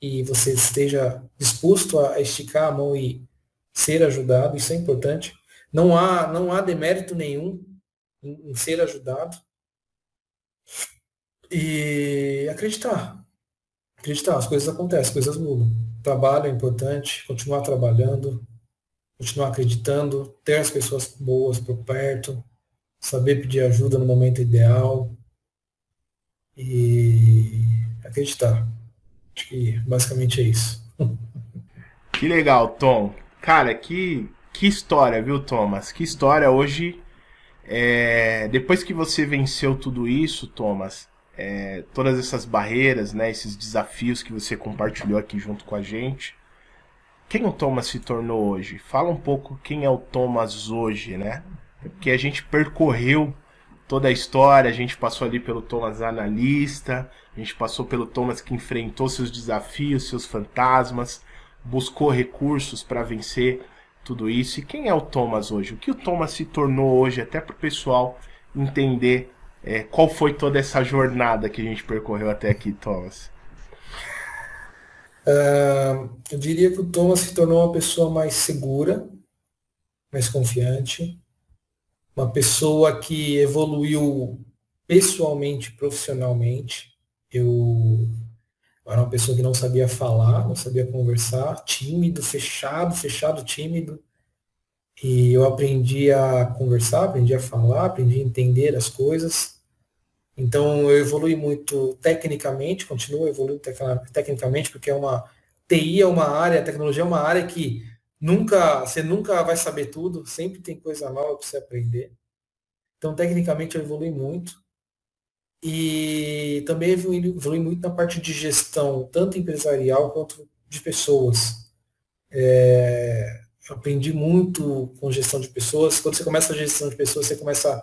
[0.00, 3.24] e você esteja disposto a esticar a mão e
[3.72, 5.34] ser ajudado, isso é importante.
[5.72, 7.64] Não há, não há demérito nenhum
[8.22, 9.36] em, em ser ajudado
[11.50, 13.24] e acreditar.
[13.96, 15.70] Acreditar, as coisas acontecem, as coisas mudam.
[16.02, 18.46] Trabalho é importante, continuar trabalhando,
[19.18, 22.42] continuar acreditando, ter as pessoas boas por perto,
[22.98, 25.10] saber pedir ajuda no momento ideal
[26.56, 27.64] e
[28.04, 28.66] acreditar.
[29.36, 30.80] Acho que basicamente é isso.
[32.12, 33.14] Que legal, Tom.
[33.40, 35.90] Cara, que, que história, viu, Thomas?
[35.90, 37.00] Que história hoje
[37.64, 44.22] É, depois que você venceu tudo isso, Thomas, é, todas essas barreiras, né, esses desafios
[44.22, 46.34] que você compartilhou aqui junto com a gente,
[47.28, 48.78] quem o Thomas se tornou hoje?
[48.78, 51.44] Fala um pouco quem é o Thomas hoje, né?
[51.80, 53.32] Porque a gente percorreu
[53.86, 58.40] toda a história, a gente passou ali pelo Thomas analista, a gente passou pelo Thomas
[58.40, 61.24] que enfrentou seus desafios, seus fantasmas,
[61.64, 63.64] buscou recursos para vencer
[64.04, 64.58] tudo isso.
[64.58, 65.74] E quem é o Thomas hoje?
[65.74, 68.18] O que o Thomas se tornou hoje, até para o pessoal
[68.56, 69.32] entender
[69.62, 73.30] é, qual foi toda essa jornada que a gente percorreu até aqui, Thomas?
[75.26, 79.08] Uh, eu diria que o Thomas se tornou uma pessoa mais segura,
[80.12, 81.20] mais confiante,
[82.16, 84.44] uma pessoa que evoluiu
[84.86, 86.90] pessoalmente, profissionalmente.
[87.30, 88.08] Eu
[88.86, 94.02] era uma pessoa que não sabia falar, não sabia conversar, tímido, fechado, fechado, tímido.
[95.02, 99.60] E eu aprendi a conversar, aprendi a falar, aprendi a entender as coisas.
[100.36, 103.62] Então eu evolui muito tecnicamente, continuo evoluindo
[104.12, 105.24] tecnicamente, porque é uma
[105.68, 107.84] TI é uma área, a tecnologia é uma área que
[108.20, 112.12] nunca, você nunca vai saber tudo, sempre tem coisa nova para você aprender.
[112.98, 114.54] Então tecnicamente eu evolui muito.
[115.62, 121.70] E também evolui, muito na parte de gestão, tanto empresarial quanto de pessoas.
[122.30, 126.00] É, aprendi muito com gestão de pessoas.
[126.00, 127.82] Quando você começa a gestão de pessoas, você começa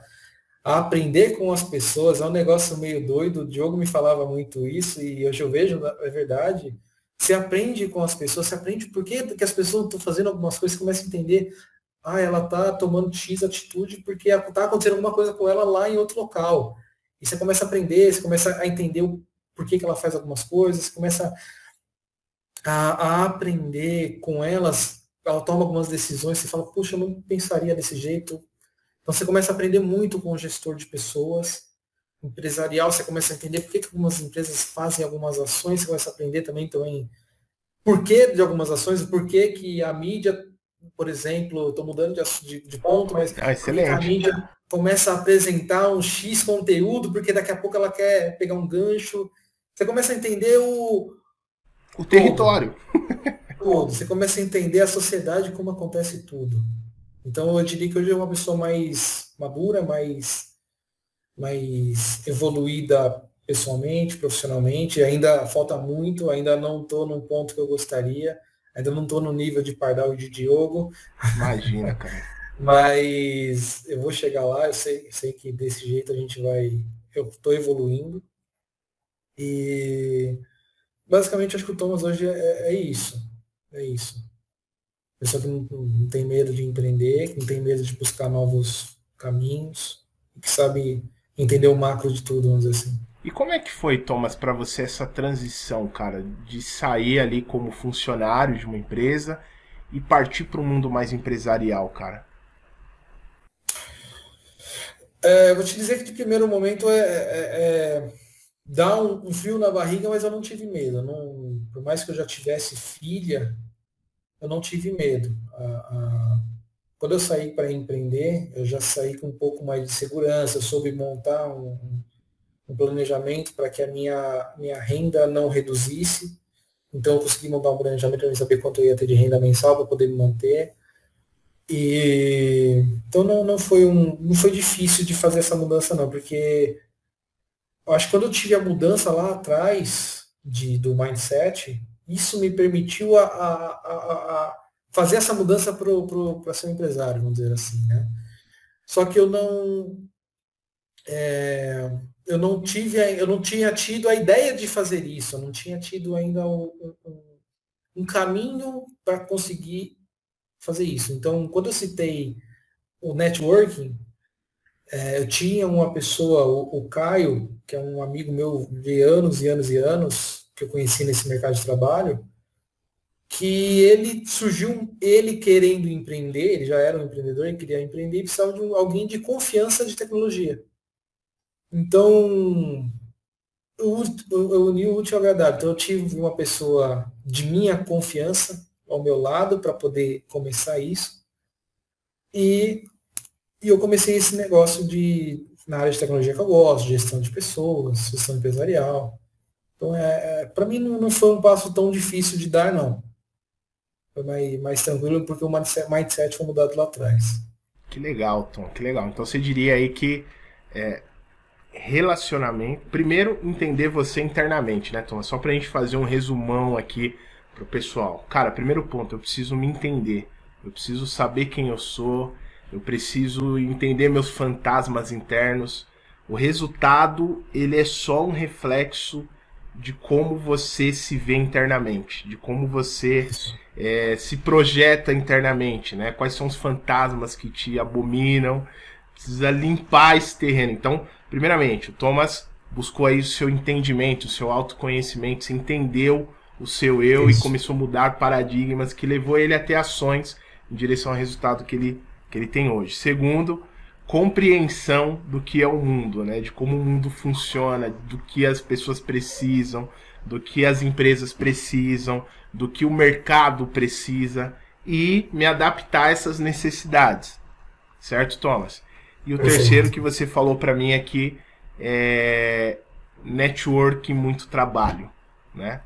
[0.64, 2.22] a aprender com as pessoas.
[2.22, 3.42] É um negócio meio doido.
[3.42, 6.78] O Diogo me falava muito isso e hoje eu vejo, é verdade.
[7.18, 10.78] Você aprende com as pessoas, você aprende por que as pessoas estão fazendo algumas coisas,
[10.78, 11.52] você começa a entender.
[12.04, 15.98] Ah, ela está tomando X atitude porque está acontecendo alguma coisa com ela lá em
[15.98, 16.78] outro local.
[17.20, 19.24] E você começa a aprender, você começa a entender o
[19.56, 21.34] porquê que ela faz algumas coisas, você começa
[22.64, 27.76] a, a aprender com elas, ela toma algumas decisões, você fala, puxa, eu não pensaria
[27.76, 28.36] desse jeito,
[29.02, 31.64] então você começa a aprender muito com o gestor de pessoas,
[32.24, 36.10] empresarial, você começa a entender por que, que algumas empresas fazem algumas ações, você começa
[36.10, 37.10] a aprender também também
[37.88, 40.46] por que de algumas ações, por que, que a mídia,
[40.98, 45.88] por exemplo, estou mudando de, de, de, ponto, mas ah, a mídia começa a apresentar
[45.90, 49.32] um X conteúdo, porque daqui a pouco ela quer pegar um gancho.
[49.74, 51.14] Você começa a entender o.
[51.98, 52.76] O território.
[53.68, 53.92] Todo.
[53.92, 56.64] Você começa a entender a sociedade, como acontece tudo.
[57.26, 60.54] Então eu diria que hoje é uma pessoa mais madura, mais,
[61.38, 65.04] mais evoluída pessoalmente, profissionalmente.
[65.04, 68.40] Ainda falta muito, ainda não estou num ponto que eu gostaria,
[68.74, 70.94] ainda não estou no nível de Pardal e de Diogo.
[71.36, 72.24] Imagina, cara.
[72.58, 76.86] Mas eu vou chegar lá, eu sei, sei que desse jeito a gente vai.
[77.14, 78.24] Eu estou evoluindo.
[79.38, 80.40] E
[81.06, 83.27] basicamente acho que o Thomas hoje é, é isso.
[83.78, 84.28] É isso.
[85.20, 88.98] Pessoa que não, não, tem medo de empreender, que não tem medo de buscar novos
[89.16, 90.04] caminhos,
[90.42, 91.04] que sabe
[91.38, 93.00] entender o macro de tudo, vamos dizer assim.
[93.24, 97.72] E como é que foi, Thomas, para você essa transição, cara, de sair ali como
[97.72, 99.40] funcionário de uma empresa
[99.92, 102.26] e partir para um mundo mais empresarial, cara?
[105.22, 107.40] É, vou te dizer que de primeiro momento é, é,
[108.08, 108.14] é
[108.66, 111.02] dá um, um, frio na barriga, mas eu não tive medo.
[111.02, 113.56] Não, por mais que eu já tivesse filha,
[114.42, 115.36] eu não tive medo.
[115.54, 116.40] A, a,
[116.98, 120.92] quando eu saí para empreender, eu já saí com um pouco mais de segurança, soube
[120.92, 121.78] montar um,
[122.68, 126.40] um planejamento para que a minha, minha renda não reduzisse.
[126.94, 129.76] Então eu consegui montar um planejamento para saber quanto eu ia ter de renda mensal
[129.76, 130.74] para poder me manter.
[131.70, 136.80] E então não, não foi um não foi difícil de fazer essa mudança não, porque
[137.86, 142.50] eu acho que quando eu tive a mudança lá atrás de, do mindset, isso me
[142.50, 144.58] permitiu a, a, a,
[144.92, 148.08] fazer essa mudança para ser um empresário, vamos dizer assim, né?
[148.86, 150.08] Só que eu não
[151.08, 151.92] é,
[152.26, 155.80] eu não tive eu não tinha tido a ideia de fazer isso, eu não tinha
[155.80, 156.72] tido ainda um,
[157.06, 157.40] um,
[157.98, 159.98] um caminho para conseguir
[160.60, 161.14] fazer isso.
[161.14, 162.38] Então, quando eu citei
[163.02, 163.98] o networking,
[164.92, 169.42] é, eu tinha uma pessoa, o, o Caio, que é um amigo meu de anos
[169.42, 172.28] e anos e anos, que eu conheci nesse mercado de trabalho,
[173.30, 178.24] que ele surgiu, ele querendo empreender, ele já era um empreendedor, ele queria empreender e
[178.24, 180.66] precisava de alguém de confiança de tecnologia.
[181.72, 182.90] Então,
[183.78, 185.58] eu, eu uni o útil ao agradável.
[185.58, 191.24] Então, eu tive uma pessoa de minha confiança ao meu lado para poder começar isso.
[192.34, 192.84] E,
[193.62, 197.30] e eu comecei esse negócio de na área de tecnologia que eu gosto, gestão de
[197.30, 199.20] pessoas, gestão empresarial.
[199.78, 203.02] Então, é, é para mim, não, não, foi um passo tão difícil de dar, não.
[204.14, 207.40] Foi mais, mais tranquilo, porque o mindset foi mudado lá atrás.
[207.90, 209.08] Que legal, Tom, que legal.
[209.08, 210.26] Então você diria aí que
[210.74, 211.04] é,
[211.72, 212.88] relacionamento.
[212.88, 215.22] Primeiro, entender você internamente, né, Tom?
[215.22, 217.18] Só pra gente fazer um resumão aqui
[217.54, 218.26] pro pessoal.
[218.30, 220.28] Cara, primeiro ponto, eu preciso me entender.
[220.64, 222.36] Eu preciso saber quem eu sou.
[222.74, 225.88] Eu preciso entender meus fantasmas internos.
[226.28, 229.28] O resultado, ele é só um reflexo
[229.78, 233.30] de como você se vê internamente, de como você
[233.78, 236.12] é, se projeta internamente, né?
[236.12, 238.68] Quais são os fantasmas que te abominam.
[239.14, 240.72] Precisa limpar esse terreno.
[240.72, 246.28] Então, primeiramente, o Thomas buscou aí o seu entendimento, o seu autoconhecimento, se entendeu
[246.60, 247.40] o seu eu Isso.
[247.40, 250.38] e começou a mudar paradigmas que levou ele a ter ações
[250.72, 252.02] em direção ao resultado que ele,
[252.32, 252.96] que ele tem hoje.
[252.96, 253.64] Segundo,
[254.08, 256.40] compreensão do que é o mundo, né?
[256.40, 259.90] De como o mundo funciona, do que as pessoas precisam,
[260.26, 264.56] do que as empresas precisam, do que o mercado precisa
[264.86, 267.40] e me adaptar a essas necessidades.
[268.00, 268.82] Certo, Thomas?
[269.26, 271.38] E o terceiro que você falou para mim aqui
[271.80, 272.78] é
[273.24, 275.10] network e muito trabalho,
[275.54, 275.82] né?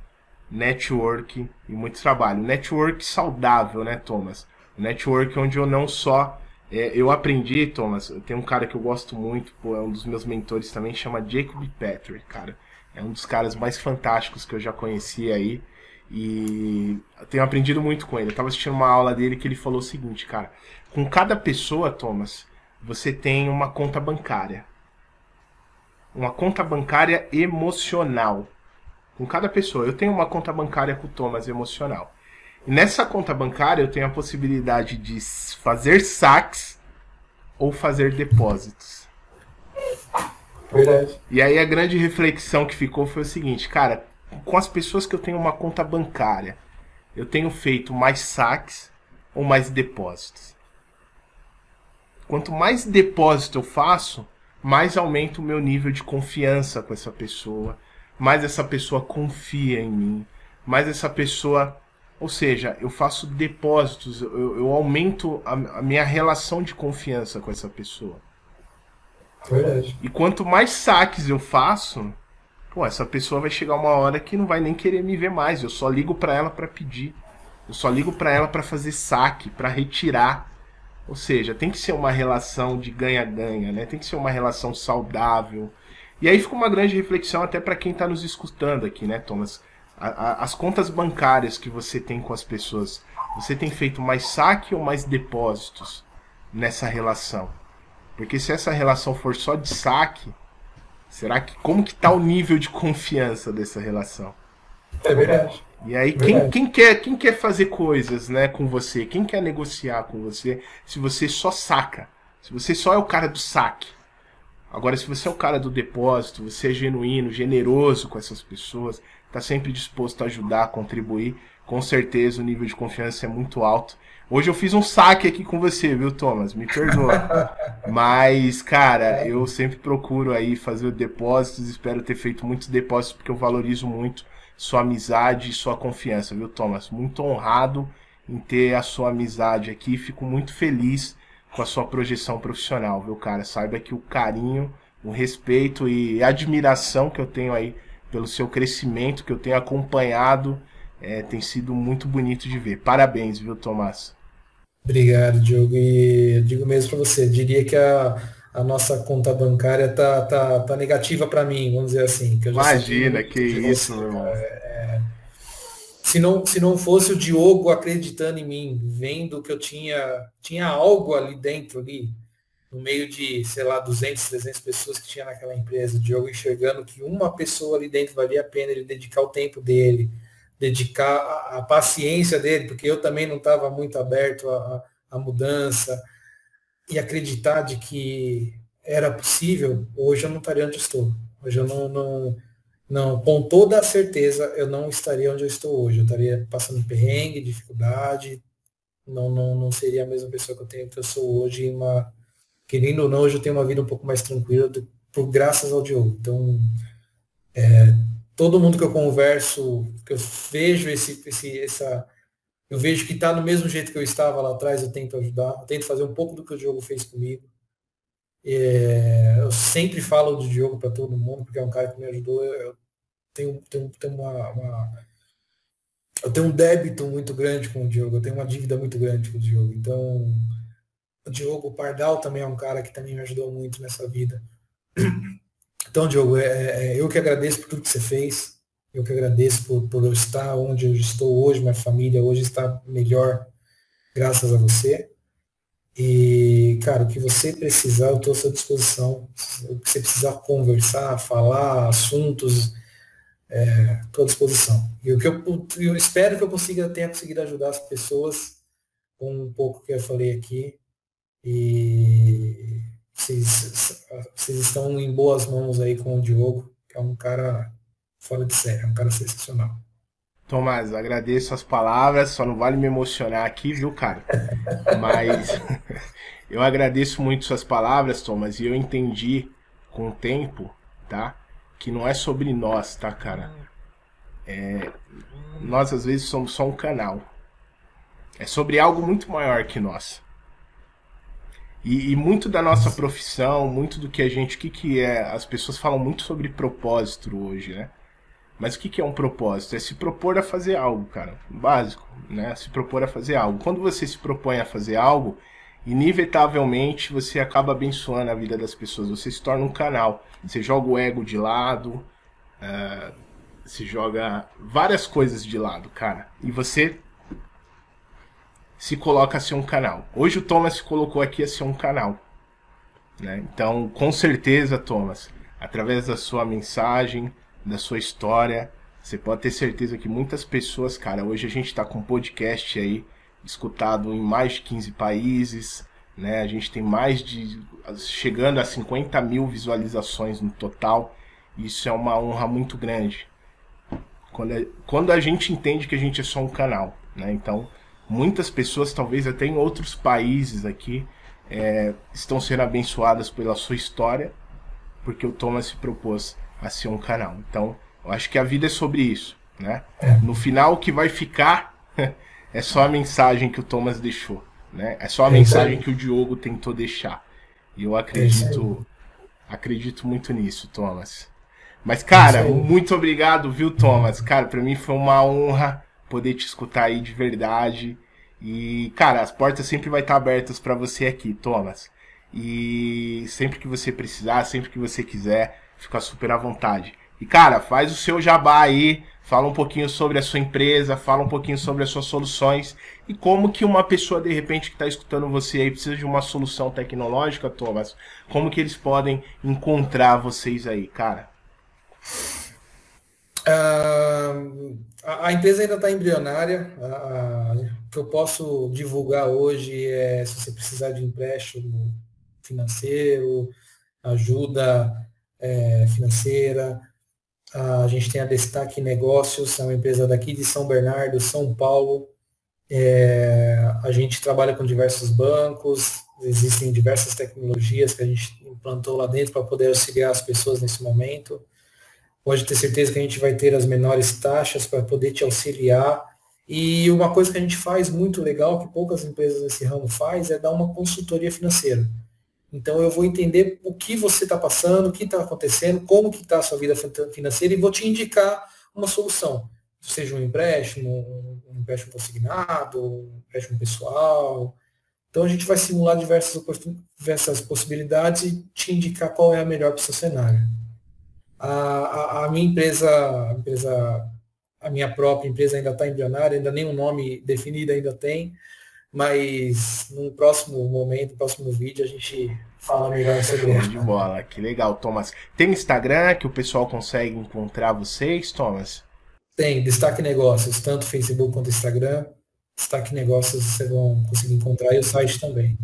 [0.50, 2.42] Network e muito trabalho.
[2.44, 4.48] Network saudável, né, Thomas?
[4.78, 6.41] Network onde eu não só
[6.72, 10.06] é, eu aprendi, Thomas, tem um cara que eu gosto muito, pô, é um dos
[10.06, 12.58] meus mentores também, chama Jacob Patrick, cara.
[12.96, 15.62] É um dos caras mais fantásticos que eu já conheci aí.
[16.10, 17.00] E
[17.30, 18.32] tenho aprendido muito com ele.
[18.32, 20.52] Eu tava assistindo uma aula dele que ele falou o seguinte, cara.
[20.92, 22.46] Com cada pessoa, Thomas,
[22.82, 24.66] você tem uma conta bancária.
[26.14, 28.48] Uma conta bancária emocional.
[29.18, 29.86] Com cada pessoa.
[29.86, 32.14] Eu tenho uma conta bancária com o Thomas emocional.
[32.66, 35.20] E nessa conta bancária eu tenho a possibilidade de
[35.62, 36.80] fazer saques
[37.58, 39.08] ou fazer depósitos.
[40.72, 41.20] Verdade.
[41.30, 44.06] E aí a grande reflexão que ficou foi o seguinte, cara,
[44.46, 46.58] com as pessoas que eu tenho uma conta bancária,
[47.16, 48.92] eu tenho feito mais saques
[49.36, 50.56] ou mais depósitos?
[52.28, 54.26] Quanto mais depósito eu faço,
[54.64, 57.78] mais aumenta o meu nível de confiança com essa pessoa,
[58.18, 60.26] mais essa pessoa confia em mim,
[60.66, 61.78] mais essa pessoa
[62.22, 67.50] ou seja, eu faço depósitos, eu, eu aumento a, a, minha relação de confiança com
[67.50, 68.22] essa pessoa.
[69.50, 69.98] Verdade.
[70.04, 72.14] E quanto mais saques eu faço,
[72.72, 75.64] pô, essa pessoa vai chegar uma hora que não vai nem querer me ver mais.
[75.64, 77.16] Eu só ligo para ela para pedir.
[77.68, 80.52] Eu só ligo para ela para fazer saque, para retirar.
[81.08, 83.88] Ou seja, tem que ser uma relação de ganha-ganha, né?
[83.88, 85.74] Tem que ser uma relação saudável.
[86.22, 89.64] E aí fica uma grande reflexão até para quem está nos escutando aqui, né, Thomas?
[90.02, 93.04] A, a, as contas bancárias que você tem com as pessoas,
[93.36, 96.04] você tem feito mais saque ou mais depósitos
[96.52, 97.50] nessa relação?
[98.18, 100.34] Porque se essa relação for só de saque,
[101.08, 104.34] será que como que tá o nível de confiança dessa relação?
[105.04, 105.64] É verdade.
[105.86, 109.06] E aí, quem, quem, quer, quem quer fazer coisas né, com você?
[109.06, 112.08] Quem quer negociar com você se você só saca?
[112.42, 113.88] Se você só é o cara do saque?
[114.72, 119.02] Agora, se você é o cara do depósito, você é genuíno, generoso com essas pessoas,
[119.28, 121.36] está sempre disposto a ajudar, a contribuir.
[121.66, 123.98] Com certeza o nível de confiança é muito alto.
[124.30, 126.54] Hoje eu fiz um saque aqui com você, viu, Thomas?
[126.54, 127.54] Me perdoa.
[127.88, 131.68] Mas, cara, eu sempre procuro aí fazer depósitos.
[131.68, 136.48] Espero ter feito muitos depósitos porque eu valorizo muito sua amizade e sua confiança, viu,
[136.48, 136.90] Thomas?
[136.90, 137.90] Muito honrado
[138.28, 139.98] em ter a sua amizade aqui.
[139.98, 141.18] Fico muito feliz
[141.56, 143.44] com a sua projeção profissional, viu, cara?
[143.44, 144.74] Saiba que o carinho,
[145.04, 147.76] o respeito e admiração que eu tenho aí
[148.12, 150.62] pelo seu crescimento que eu tenho acompanhado.
[151.02, 152.78] É, tem sido muito bonito de ver.
[152.78, 154.14] Parabéns, viu, Tomás?
[154.84, 155.76] Obrigado, Diogo.
[155.76, 158.22] E digo mesmo para você, diria que a,
[158.54, 162.40] a nossa conta bancária tá, tá, tá negativa para mim, vamos dizer assim.
[162.40, 164.28] Que Imagina, que isso, meu irmão.
[164.28, 165.02] É, é,
[166.12, 170.68] se, não, se não fosse o Diogo acreditando em mim, vendo que eu tinha, tinha
[170.68, 172.10] algo ali dentro, ali,
[172.70, 176.84] no meio de, sei lá, 200, 300 pessoas que tinha naquela empresa, o Diogo enxergando
[176.84, 180.12] que uma pessoa ali dentro valia a pena ele dedicar o tempo dele,
[180.60, 186.02] dedicar a, a paciência dele, porque eu também não estava muito aberto à, mudança,
[186.90, 188.54] e acreditar de que
[188.84, 191.14] era possível, hoje eu não estaria onde estou.
[191.42, 192.38] Hoje eu não, não,
[192.92, 196.00] não, com toda a certeza, eu não estaria onde eu estou hoje.
[196.00, 198.44] Eu estaria passando perrengue, dificuldade,
[199.08, 202.14] não, não, não seria a mesma pessoa que eu tenho que eu sou hoje, uma,
[202.68, 205.72] querendo ou não, hoje eu tenho uma vida um pouco mais tranquila do, por graças
[205.72, 206.18] ao Diogo.
[206.20, 206.60] Então,
[207.56, 207.96] é,
[208.36, 210.18] todo mundo que eu converso, que eu
[210.52, 212.06] vejo esse, esse essa,
[212.70, 215.56] eu vejo que está no mesmo jeito que eu estava lá atrás, eu tento ajudar,
[215.62, 217.50] eu tento fazer um pouco do que o Diogo fez comigo.
[218.44, 222.06] É, eu sempre falo do Diogo para todo mundo, porque é um cara que me
[222.08, 222.44] ajudou.
[222.44, 222.76] Eu
[223.34, 225.06] tenho, tenho, tenho uma, uma,
[226.24, 229.32] eu tenho um débito muito grande com o Diogo, eu tenho uma dívida muito grande
[229.32, 229.74] com o Diogo.
[229.74, 230.26] Então,
[231.26, 234.42] O Diogo Pardal também é um cara que também me ajudou muito nessa vida.
[235.90, 238.62] Então, Diogo, é, é, eu que agradeço por tudo que você fez.
[238.94, 242.82] Eu que agradeço por, por eu estar onde eu estou hoje, minha família hoje está
[242.86, 243.46] melhor
[244.16, 245.11] graças a você.
[245.98, 249.30] E, cara, o que você precisar, eu estou à sua disposição.
[249.70, 252.74] O que você precisar conversar, falar, assuntos,
[253.50, 254.90] estou é, à disposição.
[255.04, 258.62] E o que eu, eu, espero que eu consiga tenha conseguido ajudar as pessoas
[259.18, 260.80] com um pouco que eu falei aqui.
[261.44, 262.82] E
[263.14, 267.72] vocês, vocês estão em boas mãos aí com o Diogo, que é um cara
[268.20, 269.76] fora de série, é um cara sensacional.
[270.52, 274.22] Tomás, agradeço as palavras, só não vale me emocionar aqui, viu, cara?
[275.00, 275.50] Mas
[276.52, 279.50] eu agradeço muito suas palavras, Thomas, e eu entendi
[279.92, 280.70] com o tempo,
[281.08, 281.38] tá?
[281.80, 283.50] Que não é sobre nós, tá, cara?
[284.46, 284.92] É,
[285.62, 287.22] nós às vezes somos só um canal.
[288.38, 290.22] É sobre algo muito maior que nós.
[291.82, 295.22] E, e, muito da nossa profissão, muito do que a gente, o que, que é,
[295.22, 297.90] as pessoas falam muito sobre propósito hoje, né?
[298.62, 299.76] Mas o que, é um propósito?
[299.76, 301.36] É se propor a fazer algo, cara.
[301.50, 302.54] Básico, né?
[302.54, 303.58] Se propor a fazer algo.
[303.58, 305.36] Quando você se propõe a fazer algo,
[305.84, 309.10] inevitavelmente você acaba abençoando a vida das pessoas.
[309.10, 310.24] Você se torna um canal.
[310.44, 312.06] Você joga o ego de lado,
[312.62, 313.12] uh,
[313.66, 316.28] se joga várias coisas de lado, cara.
[316.44, 317.00] E você
[318.78, 320.06] se coloca a ser um canal.
[320.16, 322.16] Hoje o Thomas se colocou aqui a ser um canal.
[323.20, 323.40] Né?
[323.40, 327.34] Então, com certeza, Thomas, através da sua mensagem,
[327.66, 328.72] da sua história.
[329.02, 333.04] Você pode ter certeza que muitas pessoas, cara, hoje a gente está com podcast aí,
[333.44, 336.42] escutado em mais de 15 países, né?
[336.42, 337.60] A gente tem mais de.
[337.98, 341.16] chegando a 50 mil visualizações no total.
[341.58, 343.28] Isso é uma honra muito grande.
[344.32, 347.32] Quando a, quando a gente entende que a gente é só um canal, né?
[347.32, 347.68] Então,
[348.08, 351.06] muitas pessoas, talvez até em outros países aqui,
[351.50, 354.32] é, estão sendo abençoadas pela sua história,
[355.04, 357.38] porque o Thomas se propôs a ser um canal.
[357.50, 359.84] Então, eu acho que a vida é sobre isso, né?
[360.00, 360.14] É.
[360.18, 361.76] No final, o que vai ficar
[362.54, 364.98] é só a mensagem que o Thomas deixou, né?
[365.00, 367.26] É só a é mensagem que o Diogo tentou deixar.
[367.76, 368.86] E eu acredito,
[369.50, 371.30] é acredito muito nisso, Thomas.
[371.84, 374.22] Mas, cara, é muito obrigado, viu, Thomas?
[374.22, 377.98] Cara, para mim foi uma honra poder te escutar aí de verdade.
[378.40, 381.90] E, cara, as portas sempre vai estar abertas para você aqui, Thomas.
[382.34, 386.94] E sempre que você precisar, sempre que você quiser, fica super à vontade.
[387.20, 391.24] E cara, faz o seu jabá aí, fala um pouquinho sobre a sua empresa, fala
[391.24, 392.76] um pouquinho sobre as suas soluções
[393.08, 396.22] e como que uma pessoa de repente que está escutando você aí precisa de uma
[396.22, 397.96] solução tecnológica, Thomas,
[398.30, 401.30] como que eles podem encontrar vocês aí, cara?
[403.42, 406.72] Uh, a, empresa ainda está embrionária.
[406.78, 411.92] o que eu posso divulgar hoje é se você precisar de empréstimo
[412.44, 413.50] financeiro,
[414.04, 415.11] ajuda
[415.42, 416.80] é, financeira.
[417.54, 422.08] A gente tem a Destaque Negócios, é uma empresa daqui de São Bernardo, São Paulo.
[422.70, 429.08] É, a gente trabalha com diversos bancos, existem diversas tecnologias que a gente implantou lá
[429.08, 431.42] dentro para poder auxiliar as pessoas nesse momento.
[432.24, 436.06] Pode ter certeza que a gente vai ter as menores taxas para poder te auxiliar.
[436.48, 440.32] E uma coisa que a gente faz muito legal, que poucas empresas nesse ramo faz,
[440.32, 441.86] é dar uma consultoria financeira.
[442.52, 446.22] Então eu vou entender o que você está passando, o que está acontecendo, como que
[446.22, 448.46] está a sua vida financeira e vou te indicar
[448.76, 449.50] uma solução.
[449.80, 454.56] Seja um empréstimo, um empréstimo consignado, um empréstimo pessoal.
[455.10, 456.44] Então a gente vai simular diversas,
[457.00, 460.40] diversas possibilidades e te indicar qual é a melhor para o seu cenário.
[461.40, 462.88] A, a, a, minha empresa,
[463.30, 464.12] a empresa,
[464.60, 468.34] a minha própria empresa ainda está embrionária, ainda nem um nome definido ainda tem,
[468.94, 473.70] mas no próximo momento, no próximo vídeo, a gente fala melhor sobre isso.
[473.70, 475.14] de bola, que legal, Thomas.
[475.38, 478.84] Tem Instagram que o pessoal consegue encontrar vocês, Thomas?
[479.36, 482.06] Tem, Destaque Negócios, tanto Facebook quanto Instagram.
[482.58, 485.58] Destaque Negócios vocês vão conseguir encontrar e o site também.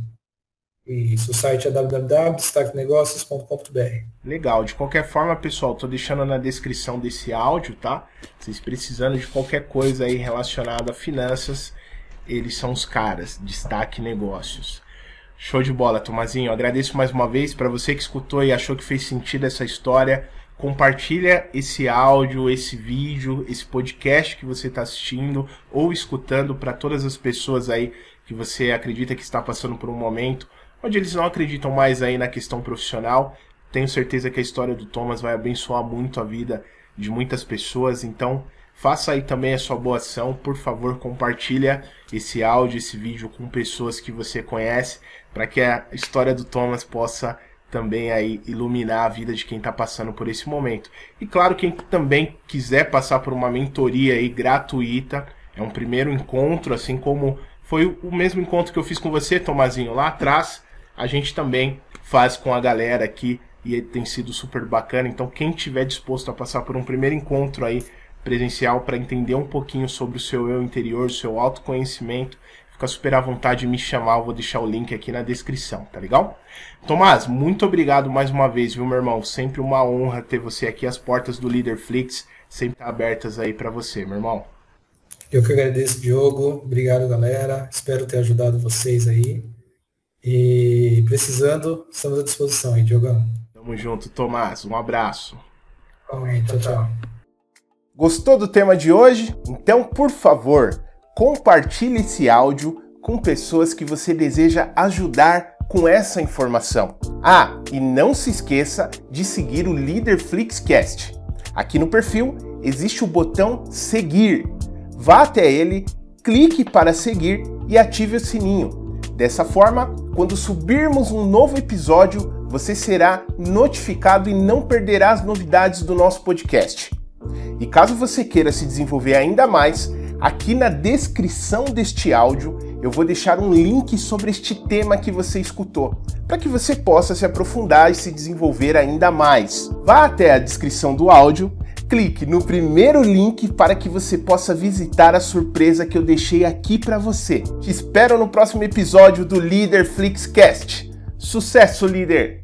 [0.88, 4.06] Isso, o site é www.destaquenegócios.com.br.
[4.24, 8.08] Legal, de qualquer forma, pessoal, tô deixando na descrição desse áudio, tá?
[8.40, 11.74] Vocês precisando de qualquer coisa aí relacionada a finanças,
[12.28, 13.40] eles são os caras.
[13.44, 14.82] Destaque Negócios.
[15.38, 16.52] Show de bola, Tomazinho.
[16.52, 20.30] Agradeço mais uma vez para você que escutou e achou que fez sentido essa história.
[20.58, 27.06] Compartilha esse áudio, esse vídeo, esse podcast que você está assistindo ou escutando para todas
[27.06, 27.94] as pessoas aí
[28.26, 30.50] que você acredita que está passando por um momento
[30.82, 33.38] onde eles não acreditam mais aí na questão profissional.
[33.72, 36.64] Tenho certeza que a história do Thomas vai abençoar muito a vida
[36.98, 38.04] de muitas pessoas.
[38.04, 38.46] Então,
[38.78, 43.50] Faça aí também a sua boa ação, por favor, compartilha esse áudio, esse vídeo com
[43.50, 45.00] pessoas que você conhece,
[45.34, 47.40] para que a história do Thomas possa
[47.72, 50.92] também aí iluminar a vida de quem está passando por esse momento.
[51.20, 55.26] E claro, quem também quiser passar por uma mentoria aí gratuita,
[55.56, 59.40] é um primeiro encontro, assim como foi o mesmo encontro que eu fiz com você,
[59.40, 60.64] Tomazinho, lá atrás,
[60.96, 65.10] a gente também faz com a galera aqui e tem sido super bacana.
[65.10, 67.84] Então, quem tiver disposto a passar por um primeiro encontro aí
[68.28, 72.38] presencial para entender um pouquinho sobre o seu eu interior, o seu autoconhecimento,
[72.72, 75.86] fica super à vontade de me chamar, eu vou deixar o link aqui na descrição,
[75.92, 76.40] tá legal?
[76.86, 79.24] Tomás, muito obrigado mais uma vez, viu, meu irmão?
[79.24, 84.06] Sempre uma honra ter você aqui, as portas do Leaderflix sempre abertas aí para você,
[84.06, 84.46] meu irmão.
[85.32, 86.62] Eu que agradeço, Diogo.
[86.64, 87.70] Obrigado, galera.
[87.72, 89.44] Espero ter ajudado vocês aí.
[90.24, 93.26] E precisando, estamos à disposição aí, Diogão.
[93.54, 94.66] Tamo junto, Tomás.
[94.66, 95.38] Um abraço.
[96.10, 97.17] Tchau, tchau.
[97.98, 99.36] Gostou do tema de hoje?
[99.50, 100.84] Então, por favor,
[101.16, 106.96] compartilhe esse áudio com pessoas que você deseja ajudar com essa informação.
[107.24, 111.20] Ah, e não se esqueça de seguir o Líder Flixcast.
[111.56, 114.48] Aqui no perfil existe o botão seguir.
[114.96, 115.84] Vá até ele,
[116.24, 119.00] clique para seguir e ative o sininho.
[119.16, 125.82] Dessa forma, quando subirmos um novo episódio, você será notificado e não perderá as novidades
[125.82, 126.96] do nosso podcast.
[127.60, 133.04] E caso você queira se desenvolver ainda mais, aqui na descrição deste áudio eu vou
[133.04, 137.92] deixar um link sobre este tema que você escutou, para que você possa se aprofundar
[137.92, 139.72] e se desenvolver ainda mais.
[139.84, 141.52] Vá até a descrição do áudio,
[141.90, 146.78] clique no primeiro link para que você possa visitar a surpresa que eu deixei aqui
[146.78, 147.40] para você.
[147.62, 150.92] Te espero no próximo episódio do Leader Flixcast.
[151.18, 152.44] Sucesso, líder!